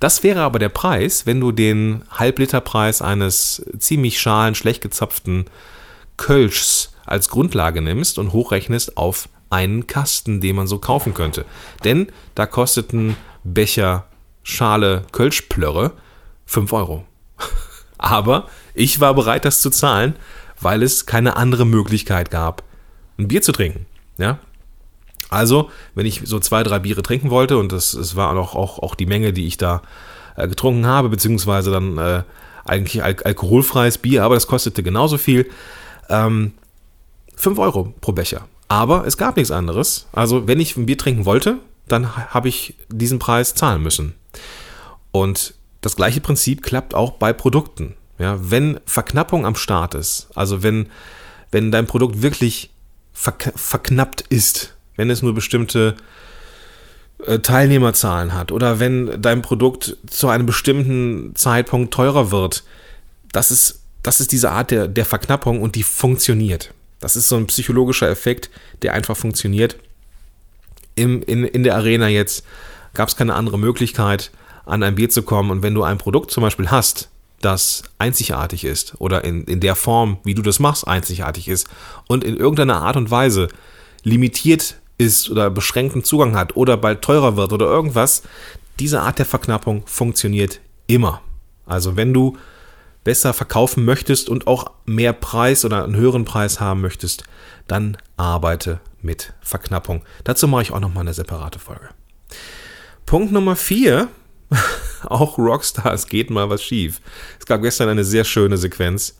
Das 0.01 0.23
wäre 0.23 0.41
aber 0.41 0.57
der 0.57 0.69
Preis, 0.69 1.27
wenn 1.27 1.39
du 1.39 1.51
den 1.51 2.01
Halbliterpreis 2.09 3.03
eines 3.03 3.63
ziemlich 3.77 4.19
schalen, 4.19 4.55
schlecht 4.55 4.81
gezapften 4.81 5.45
Kölschs 6.17 6.95
als 7.05 7.29
Grundlage 7.29 7.83
nimmst 7.83 8.17
und 8.17 8.33
hochrechnest 8.33 8.97
auf 8.97 9.29
einen 9.51 9.85
Kasten, 9.85 10.41
den 10.41 10.55
man 10.55 10.65
so 10.65 10.79
kaufen 10.79 11.13
könnte. 11.13 11.45
Denn 11.83 12.07
da 12.33 12.47
kostet 12.47 12.93
ein 12.93 13.15
Becher 13.43 14.07
Schale 14.41 15.05
Kölschplörre 15.11 15.91
5 16.47 16.73
Euro. 16.73 17.05
Aber 17.99 18.47
ich 18.73 19.01
war 19.01 19.13
bereit, 19.13 19.45
das 19.45 19.61
zu 19.61 19.69
zahlen, 19.69 20.15
weil 20.59 20.81
es 20.81 21.05
keine 21.05 21.35
andere 21.35 21.67
Möglichkeit 21.67 22.31
gab, 22.31 22.63
ein 23.19 23.27
Bier 23.27 23.43
zu 23.43 23.51
trinken. 23.51 23.85
Ja? 24.17 24.39
Also, 25.31 25.71
wenn 25.95 26.05
ich 26.05 26.21
so 26.25 26.39
zwei, 26.39 26.61
drei 26.61 26.77
Biere 26.79 27.01
trinken 27.01 27.31
wollte, 27.31 27.57
und 27.57 27.71
das, 27.71 27.91
das 27.91 28.15
war 28.15 28.37
auch, 28.37 28.53
auch, 28.53 28.79
auch 28.79 28.95
die 28.95 29.05
Menge, 29.05 29.31
die 29.33 29.47
ich 29.47 29.57
da 29.57 29.81
äh, 30.35 30.47
getrunken 30.47 30.85
habe, 30.85 31.09
beziehungsweise 31.09 31.71
dann 31.71 31.97
äh, 31.97 32.23
eigentlich 32.65 33.01
al 33.01 33.15
alkoholfreies 33.23 33.97
Bier, 33.97 34.23
aber 34.23 34.35
das 34.35 34.45
kostete 34.45 34.83
genauso 34.83 35.17
viel. 35.17 35.49
Ähm, 36.09 36.53
5 37.37 37.57
Euro 37.57 37.93
pro 38.01 38.11
Becher. 38.11 38.47
Aber 38.67 39.07
es 39.07 39.17
gab 39.17 39.37
nichts 39.37 39.51
anderes. 39.51 40.07
Also, 40.11 40.47
wenn 40.47 40.59
ich 40.59 40.75
ein 40.75 40.85
Bier 40.85 40.97
trinken 40.97 41.25
wollte, 41.25 41.57
dann 41.87 42.15
habe 42.15 42.49
ich 42.49 42.75
diesen 42.89 43.17
Preis 43.17 43.55
zahlen 43.55 43.81
müssen. 43.81 44.13
Und 45.11 45.53
das 45.79 45.95
gleiche 45.95 46.19
Prinzip 46.19 46.61
klappt 46.61 46.93
auch 46.93 47.13
bei 47.13 47.31
Produkten. 47.31 47.95
Ja, 48.19 48.37
wenn 48.39 48.81
Verknappung 48.85 49.45
am 49.45 49.55
Start 49.55 49.95
ist, 49.95 50.27
also 50.35 50.61
wenn, 50.61 50.89
wenn 51.51 51.71
dein 51.71 51.87
Produkt 51.87 52.21
wirklich 52.21 52.69
verk 53.13 53.51
verknappt 53.55 54.21
ist, 54.29 54.75
wenn 55.01 55.09
es 55.09 55.23
nur 55.23 55.33
bestimmte 55.33 55.95
äh, 57.25 57.39
Teilnehmerzahlen 57.39 58.35
hat 58.35 58.51
oder 58.51 58.79
wenn 58.79 59.19
dein 59.19 59.41
Produkt 59.41 59.97
zu 60.05 60.29
einem 60.29 60.45
bestimmten 60.45 61.35
Zeitpunkt 61.35 61.91
teurer 61.91 62.29
wird, 62.29 62.63
das 63.31 63.49
ist, 63.49 63.81
das 64.03 64.21
ist 64.21 64.31
diese 64.31 64.51
Art 64.51 64.69
der, 64.69 64.87
der 64.87 65.05
Verknappung 65.05 65.59
und 65.59 65.73
die 65.73 65.81
funktioniert. 65.81 66.71
Das 66.99 67.15
ist 67.15 67.29
so 67.29 67.35
ein 67.35 67.47
psychologischer 67.47 68.09
Effekt, 68.09 68.51
der 68.83 68.93
einfach 68.93 69.17
funktioniert. 69.17 69.75
Im, 70.93 71.23
in, 71.23 71.45
in 71.45 71.63
der 71.63 71.77
Arena 71.77 72.07
jetzt 72.07 72.45
gab 72.93 73.09
es 73.09 73.15
keine 73.15 73.33
andere 73.33 73.57
Möglichkeit, 73.57 74.29
an 74.65 74.83
ein 74.83 74.93
Bier 74.93 75.09
zu 75.09 75.23
kommen. 75.23 75.49
Und 75.49 75.63
wenn 75.63 75.73
du 75.73 75.81
ein 75.81 75.97
Produkt 75.97 76.29
zum 76.29 76.43
Beispiel 76.43 76.69
hast, 76.69 77.09
das 77.39 77.81
einzigartig 77.97 78.65
ist 78.65 78.93
oder 78.99 79.23
in, 79.23 79.45
in 79.45 79.61
der 79.61 79.73
Form, 79.73 80.19
wie 80.23 80.35
du 80.35 80.43
das 80.43 80.59
machst, 80.59 80.87
einzigartig 80.87 81.47
ist 81.47 81.67
und 82.07 82.23
in 82.23 82.37
irgendeiner 82.37 82.83
Art 82.83 82.97
und 82.97 83.09
Weise 83.09 83.47
limitiert 84.03 84.75
ist 85.01 85.29
oder 85.29 85.49
beschränkten 85.49 86.03
Zugang 86.03 86.35
hat 86.35 86.55
oder 86.55 86.77
bald 86.77 87.01
teurer 87.01 87.35
wird 87.35 87.51
oder 87.51 87.65
irgendwas, 87.65 88.23
diese 88.79 89.01
Art 89.01 89.19
der 89.19 89.25
Verknappung 89.25 89.83
funktioniert 89.87 90.61
immer. 90.87 91.21
Also 91.65 91.97
wenn 91.97 92.13
du 92.13 92.37
besser 93.03 93.33
verkaufen 93.33 93.83
möchtest 93.83 94.29
und 94.29 94.47
auch 94.47 94.71
mehr 94.85 95.13
Preis 95.13 95.65
oder 95.65 95.83
einen 95.83 95.95
höheren 95.95 96.25
Preis 96.25 96.59
haben 96.59 96.81
möchtest, 96.81 97.23
dann 97.67 97.97
arbeite 98.15 98.79
mit 99.01 99.33
Verknappung. 99.41 100.03
Dazu 100.23 100.47
mache 100.47 100.61
ich 100.61 100.71
auch 100.71 100.79
noch 100.79 100.93
mal 100.93 101.01
eine 101.01 101.13
separate 101.13 101.57
Folge. 101.57 101.89
Punkt 103.05 103.31
Nummer 103.31 103.55
vier 103.55 104.07
auch 105.03 105.37
Rockstars 105.37 106.07
geht 106.07 106.29
mal 106.29 106.49
was 106.49 106.63
schief. 106.63 107.01
Es 107.39 107.45
gab 107.45 107.61
gestern 107.61 107.89
eine 107.89 108.03
sehr 108.03 108.23
schöne 108.23 108.57
Sequenz. 108.57 109.17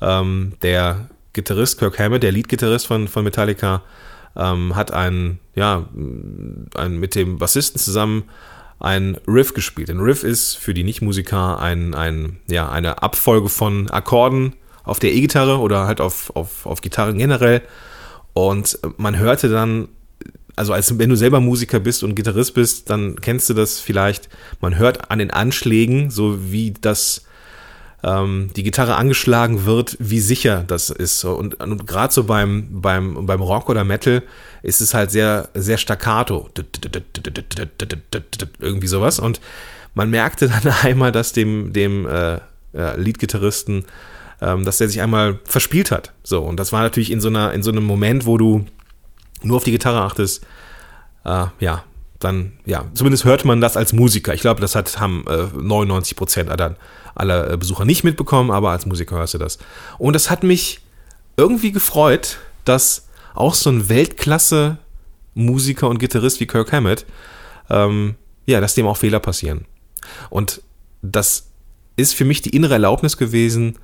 Ähm, 0.00 0.54
der 0.62 1.08
Gitarrist 1.32 1.78
Kirk 1.78 1.98
Hammett, 1.98 2.22
der 2.22 2.32
Leadgitarrist 2.32 2.86
von, 2.86 3.08
von 3.08 3.24
Metallica, 3.24 3.82
ähm, 4.36 4.76
hat 4.76 4.92
einen, 4.92 5.38
ja, 5.54 5.88
einen, 6.74 6.98
mit 6.98 7.14
dem 7.14 7.38
Bassisten 7.38 7.80
zusammen 7.80 8.24
ein 8.80 9.16
Riff 9.26 9.54
gespielt. 9.54 9.90
Ein 9.90 10.00
Riff 10.00 10.22
ist 10.22 10.54
für 10.56 10.74
die 10.74 10.84
Nichtmusiker 10.84 11.60
ein, 11.60 11.94
ein, 11.94 12.38
ja, 12.48 12.68
eine 12.70 13.02
Abfolge 13.02 13.48
von 13.48 13.90
Akkorden 13.90 14.54
auf 14.84 14.98
der 15.00 15.12
E-Gitarre 15.12 15.58
oder 15.58 15.86
halt 15.86 16.00
auf, 16.00 16.34
auf, 16.36 16.64
auf 16.64 16.80
Gitarren 16.80 17.18
generell. 17.18 17.62
Und 18.34 18.78
man 18.96 19.18
hörte 19.18 19.48
dann 19.48 19.88
also 20.58 20.72
als 20.72 20.98
wenn 20.98 21.08
du 21.08 21.16
selber 21.16 21.40
Musiker 21.40 21.78
bist 21.78 22.02
und 22.02 22.16
Gitarrist 22.16 22.54
bist, 22.54 22.90
dann 22.90 23.20
kennst 23.20 23.48
du 23.48 23.54
das 23.54 23.78
vielleicht. 23.78 24.28
Man 24.60 24.76
hört 24.76 25.10
an 25.10 25.20
den 25.20 25.30
Anschlägen, 25.30 26.10
so 26.10 26.50
wie 26.50 26.72
das 26.72 27.24
ähm, 28.02 28.50
die 28.54 28.62
Gitarre 28.62 28.96
angeschlagen 28.96 29.64
wird, 29.64 29.96
wie 29.98 30.20
sicher 30.20 30.64
das 30.66 30.90
ist. 30.90 31.24
Und, 31.24 31.60
und 31.60 31.86
gerade 31.86 32.12
so 32.12 32.24
beim, 32.24 32.80
beim, 32.80 33.26
beim 33.26 33.40
Rock 33.40 33.68
oder 33.68 33.84
Metal 33.84 34.22
ist 34.62 34.80
es 34.80 34.94
halt 34.94 35.10
sehr, 35.10 35.48
sehr 35.54 35.78
staccato. 35.78 36.48
Irgendwie 38.60 38.86
sowas. 38.86 39.18
Und 39.18 39.40
man 39.94 40.10
merkte 40.10 40.48
dann 40.48 40.72
einmal, 40.82 41.12
dass 41.12 41.32
dem, 41.32 41.72
dem 41.72 42.06
äh, 42.06 42.38
Leadgitarristen, 42.72 43.84
ähm, 44.40 44.64
dass 44.64 44.78
der 44.78 44.88
sich 44.88 45.00
einmal 45.00 45.40
verspielt 45.44 45.90
hat. 45.90 46.12
So, 46.22 46.42
und 46.42 46.58
das 46.60 46.72
war 46.72 46.82
natürlich 46.82 47.10
in 47.10 47.20
so 47.20 47.28
einer, 47.28 47.52
in 47.52 47.62
so 47.62 47.70
einem 47.70 47.84
Moment, 47.84 48.26
wo 48.26 48.38
du 48.38 48.64
nur 49.42 49.56
auf 49.56 49.64
die 49.64 49.72
Gitarre 49.72 50.02
achtest, 50.02 50.44
äh, 51.24 51.46
ja, 51.58 51.84
dann, 52.18 52.52
ja, 52.66 52.84
zumindest 52.94 53.24
hört 53.24 53.44
man 53.44 53.60
das 53.60 53.76
als 53.76 53.92
Musiker. 53.92 54.34
Ich 54.34 54.40
glaube, 54.40 54.60
das 54.60 54.74
hat, 54.74 54.98
haben 54.98 55.24
äh, 55.28 55.46
99 55.56 56.16
Prozent 56.16 56.50
aller, 56.50 56.76
aller 57.14 57.56
Besucher 57.56 57.84
nicht 57.84 58.04
mitbekommen, 58.04 58.50
aber 58.50 58.70
als 58.70 58.86
Musiker 58.86 59.16
hörst 59.16 59.34
du 59.34 59.38
das. 59.38 59.58
Und 59.98 60.14
das 60.14 60.30
hat 60.30 60.42
mich 60.42 60.80
irgendwie 61.36 61.72
gefreut, 61.72 62.38
dass 62.64 63.06
auch 63.34 63.54
so 63.54 63.70
ein 63.70 63.88
Weltklasse-Musiker 63.88 65.88
und 65.88 65.98
Gitarrist 65.98 66.40
wie 66.40 66.46
Kirk 66.46 66.72
Hammett, 66.72 67.06
ähm, 67.70 68.16
ja, 68.46 68.60
dass 68.60 68.74
dem 68.74 68.86
auch 68.86 68.96
Fehler 68.96 69.20
passieren. 69.20 69.66
Und 70.30 70.62
das 71.02 71.48
ist 71.96 72.14
für 72.14 72.24
mich 72.24 72.42
die 72.42 72.50
innere 72.50 72.74
Erlaubnis 72.74 73.16
gewesen, 73.16 73.76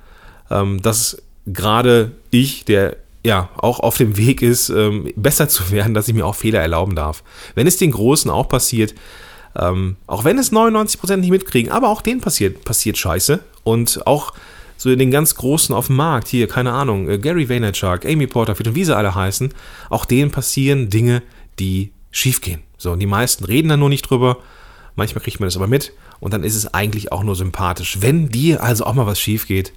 ähm, 0.49 0.81
dass 0.81 1.21
gerade 1.45 2.11
ich, 2.31 2.65
der 2.65 2.97
ja 3.25 3.49
auch 3.57 3.79
auf 3.79 3.97
dem 3.97 4.17
Weg 4.17 4.41
ist, 4.41 4.69
ähm, 4.69 5.11
besser 5.15 5.49
zu 5.49 5.71
werden, 5.71 5.93
dass 5.93 6.07
ich 6.07 6.13
mir 6.13 6.25
auch 6.25 6.35
Fehler 6.35 6.61
erlauben 6.61 6.95
darf. 6.95 7.23
Wenn 7.55 7.67
es 7.67 7.77
den 7.77 7.91
Großen 7.91 8.31
auch 8.31 8.47
passiert, 8.47 8.95
ähm, 9.57 9.95
auch 10.07 10.23
wenn 10.23 10.37
es 10.37 10.51
99% 10.51 11.17
nicht 11.17 11.31
mitkriegen, 11.31 11.71
aber 11.71 11.89
auch 11.89 12.01
denen 12.01 12.21
passiert, 12.21 12.63
passiert 12.65 12.97
Scheiße. 12.97 13.39
Und 13.63 14.05
auch 14.05 14.33
so 14.77 14.89
in 14.91 14.99
den 14.99 15.11
ganz 15.11 15.35
Großen 15.35 15.73
auf 15.73 15.87
dem 15.87 15.95
Markt, 15.95 16.27
hier, 16.27 16.47
keine 16.47 16.71
Ahnung, 16.71 17.09
äh, 17.09 17.17
Gary 17.17 17.49
Vaynerchuk, 17.49 18.05
Amy 18.05 18.27
Porterfield 18.27 18.67
und 18.67 18.75
wie 18.75 18.85
sie 18.85 18.95
alle 18.95 19.15
heißen, 19.15 19.53
auch 19.89 20.05
denen 20.05 20.31
passieren 20.31 20.89
Dinge, 20.89 21.23
die 21.59 21.91
schiefgehen. 22.11 22.61
So, 22.77 22.91
und 22.91 22.99
die 22.99 23.05
meisten 23.05 23.45
reden 23.45 23.69
da 23.69 23.77
nur 23.77 23.89
nicht 23.89 24.09
drüber. 24.09 24.37
Manchmal 24.95 25.23
kriegt 25.23 25.39
man 25.39 25.47
das 25.47 25.57
aber 25.57 25.67
mit 25.67 25.93
und 26.19 26.33
dann 26.33 26.43
ist 26.43 26.55
es 26.55 26.73
eigentlich 26.73 27.11
auch 27.11 27.23
nur 27.23 27.35
sympathisch. 27.35 27.97
Wenn 28.01 28.29
dir 28.29 28.63
also 28.63 28.85
auch 28.85 28.93
mal 28.93 29.05
was 29.05 29.19
schief 29.19 29.47
geht, 29.47 29.73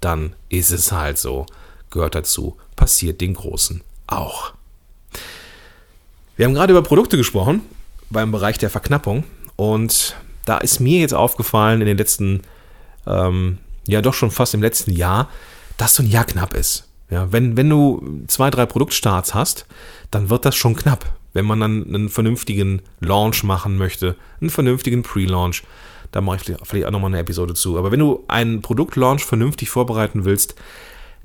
dann 0.00 0.34
ist 0.48 0.70
es 0.70 0.92
halt 0.92 1.18
so. 1.18 1.46
Gehört 1.90 2.14
dazu, 2.14 2.56
passiert 2.82 3.20
den 3.20 3.34
Großen 3.34 3.80
auch. 4.08 4.54
Wir 6.36 6.46
haben 6.46 6.54
gerade 6.54 6.72
über 6.72 6.82
Produkte 6.82 7.16
gesprochen 7.16 7.60
beim 8.10 8.32
Bereich 8.32 8.58
der 8.58 8.70
Verknappung 8.70 9.22
und 9.54 10.16
da 10.46 10.58
ist 10.58 10.80
mir 10.80 10.98
jetzt 10.98 11.14
aufgefallen 11.14 11.80
in 11.80 11.86
den 11.86 11.96
letzten, 11.96 12.40
ähm, 13.06 13.58
ja 13.86 14.02
doch 14.02 14.14
schon 14.14 14.32
fast 14.32 14.54
im 14.54 14.62
letzten 14.62 14.90
Jahr, 14.90 15.28
dass 15.76 15.94
so 15.94 16.02
ein 16.02 16.10
Jahr 16.10 16.24
knapp 16.24 16.54
ist. 16.54 16.88
Ja, 17.08 17.30
wenn, 17.30 17.56
wenn 17.56 17.70
du 17.70 18.24
zwei, 18.26 18.50
drei 18.50 18.66
Produktstarts 18.66 19.32
hast, 19.32 19.66
dann 20.10 20.28
wird 20.28 20.44
das 20.44 20.56
schon 20.56 20.74
knapp. 20.74 21.04
Wenn 21.34 21.44
man 21.44 21.60
dann 21.60 21.86
einen 21.86 22.08
vernünftigen 22.08 22.82
Launch 22.98 23.44
machen 23.44 23.78
möchte, 23.78 24.16
einen 24.40 24.50
vernünftigen 24.50 25.04
Pre-Launch, 25.04 25.62
da 26.10 26.20
mache 26.20 26.38
ich 26.38 26.56
vielleicht 26.64 26.86
auch 26.86 26.90
nochmal 26.90 27.12
eine 27.12 27.20
Episode 27.20 27.54
zu. 27.54 27.78
Aber 27.78 27.92
wenn 27.92 28.00
du 28.00 28.24
einen 28.26 28.60
Produktlaunch 28.60 29.24
vernünftig 29.24 29.70
vorbereiten 29.70 30.24
willst, 30.24 30.56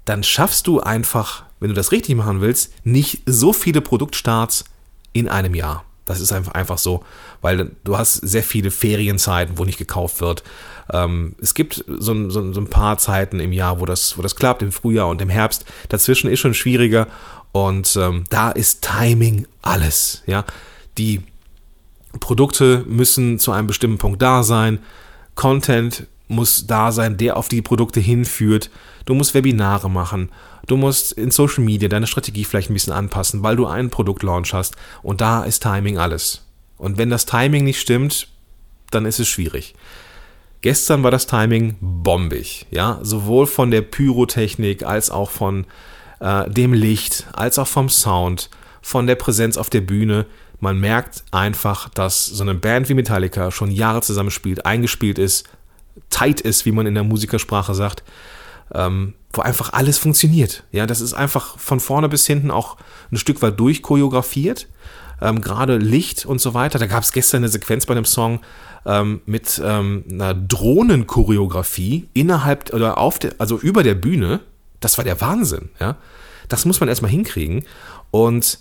dann 0.08 0.24
schaffst 0.24 0.68
du 0.68 0.80
einfach, 0.80 1.44
wenn 1.60 1.70
du 1.70 1.76
das 1.76 1.92
richtig 1.92 2.16
machen 2.16 2.42
willst, 2.42 2.72
nicht 2.84 3.22
so 3.26 3.52
viele 3.52 3.82
Produktstarts 3.82 4.64
in 5.12 5.28
einem 5.28 5.54
Jahr. 5.54 5.84
Das 6.06 6.22
ist 6.22 6.32
einfach, 6.32 6.78
so, 6.78 7.04
weil 7.42 7.72
du 7.84 7.98
hast 7.98 8.16
sehr 8.16 8.44
viele 8.44 8.72
Ferienzeiten, 8.72 9.58
wo 9.58 9.66
nicht 9.66 9.78
gekauft 9.78 10.22
wird. 10.22 10.42
Ähm, 10.94 11.36
es 11.42 11.54
gibt 11.54 11.84
so, 11.86 12.14
ein 12.14 12.70
paar 12.70 12.98
Zeiten 12.98 13.42
im 13.42 13.52
Jahr, 13.52 13.82
wo 13.82 13.86
das, 13.86 14.18
wo 14.18 14.22
das 14.22 14.38
klappt, 14.38 14.62
im 14.62 14.72
Frühjahr 14.72 15.10
und 15.10 15.22
im 15.22 15.28
Herbst. 15.28 15.66
Dazwischen 15.90 16.32
ist 16.32 16.40
schon 16.40 16.54
schwieriger 16.54 17.08
und 17.52 17.98
ähm, 17.98 18.24
da 18.30 18.52
ist 18.52 18.84
Timing 18.84 19.48
alles. 19.62 20.24
Die 20.98 21.22
Produkte 22.22 22.86
müssen 22.88 23.38
zu 23.40 23.52
einem 23.52 23.68
bestimmten 23.68 23.98
Punkt 23.98 24.22
da 24.22 24.44
sein. 24.44 24.80
Content 25.36 26.08
muss 26.28 26.68
da 26.68 26.92
sein, 26.92 27.18
der 27.18 27.38
auf 27.38 27.48
die 27.48 27.62
Produkte 27.62 28.00
hinführt. 28.00 28.70
Du 29.06 29.14
musst 29.14 29.34
Webinare 29.34 29.90
machen. 29.90 30.30
Du 30.66 30.76
musst 30.76 31.14
in 31.14 31.32
Social 31.32 31.64
Media 31.64 31.88
deine 31.88 32.08
Strategie 32.08 32.44
vielleicht 32.44 32.70
ein 32.70 32.74
bisschen 32.74 32.94
anpassen, 32.94 33.44
weil 33.44 33.56
du 33.56 33.66
einen 33.66 33.90
Produktlaunch 33.90 34.54
hast. 34.54 34.76
Und 35.02 35.22
da 35.22 35.44
ist 35.44 35.64
Timing 35.64 35.98
alles. 35.98 36.44
Und 36.78 36.98
wenn 36.98 37.10
das 37.10 37.26
Timing 37.26 37.64
nicht 37.64 37.80
stimmt, 37.80 38.28
dann 38.92 39.06
ist 39.06 39.20
es 39.20 39.28
schwierig. 39.28 39.76
Gestern 40.62 41.04
war 41.04 41.12
das 41.12 41.28
Timing 41.28 41.76
bombig, 41.80 42.66
ja, 42.72 43.00
sowohl 43.04 43.46
von 43.46 43.72
der 43.72 43.82
Pyrotechnik 43.82 44.84
als 44.84 45.12
auch 45.12 45.30
von 45.30 45.66
äh, 46.20 46.50
dem 46.50 46.74
Licht, 46.74 47.28
als 47.34 47.60
auch 47.60 47.68
vom 47.68 47.90
Sound, 47.90 48.50
von 48.82 49.08
der 49.08 49.16
Präsenz 49.16 49.56
auf 49.58 49.70
der 49.70 49.82
Bühne 49.82 50.26
man 50.60 50.80
merkt 50.80 51.24
einfach, 51.32 51.90
dass 51.90 52.26
so 52.26 52.44
eine 52.44 52.56
Band 52.56 52.90
wie 52.90 52.96
Metallica 52.96 53.52
schon 53.52 53.72
Jahre 53.72 54.02
zusammenspielt, 54.02 54.66
eingespielt 54.66 55.20
ist, 55.20 55.48
tight 56.10 56.42
ist, 56.42 56.66
wie 56.66 56.72
man 56.72 56.86
in 56.86 56.96
der 56.96 57.04
Musikersprache 57.04 57.74
sagt, 57.74 58.04
ähm, 58.74 59.14
wo 59.34 59.42
einfach 59.42 59.74
alles 59.74 59.98
funktioniert. 59.98 60.64
Ja, 60.72 60.86
das 60.88 61.02
ist 61.02 61.14
einfach 61.14 61.58
von 61.58 61.80
vorne 61.80 62.10
bis 62.10 62.26
hinten 62.26 62.52
auch 62.52 62.78
ein 63.12 63.18
Stück 63.18 63.42
weit 63.42 63.60
durchchoreografiert. 63.60 64.68
Ähm, 65.22 65.42
Gerade 65.42 65.78
Licht 65.78 66.26
und 66.26 66.40
so 66.40 66.54
weiter. 66.54 66.80
Da 66.80 66.86
gab 66.86 67.04
es 67.04 67.12
gestern 67.12 67.38
eine 67.38 67.50
Sequenz 67.50 67.86
bei 67.86 67.94
einem 67.94 68.06
Song 68.06 68.40
ähm, 68.86 69.22
mit 69.26 69.62
ähm, 69.64 70.04
einer 70.12 70.34
Drohnenchoreografie 70.34 72.08
innerhalb 72.14 72.74
oder 72.74 72.98
auf 72.98 73.20
der, 73.20 73.34
also 73.38 73.58
über 73.58 73.84
der 73.84 73.96
Bühne. 73.96 74.42
Das 74.80 74.98
war 74.98 75.06
der 75.06 75.20
Wahnsinn. 75.22 75.70
Ja, 75.80 75.98
das 76.50 76.66
muss 76.66 76.80
man 76.80 76.90
erstmal 76.90 77.12
hinkriegen. 77.12 77.66
Und 78.12 78.60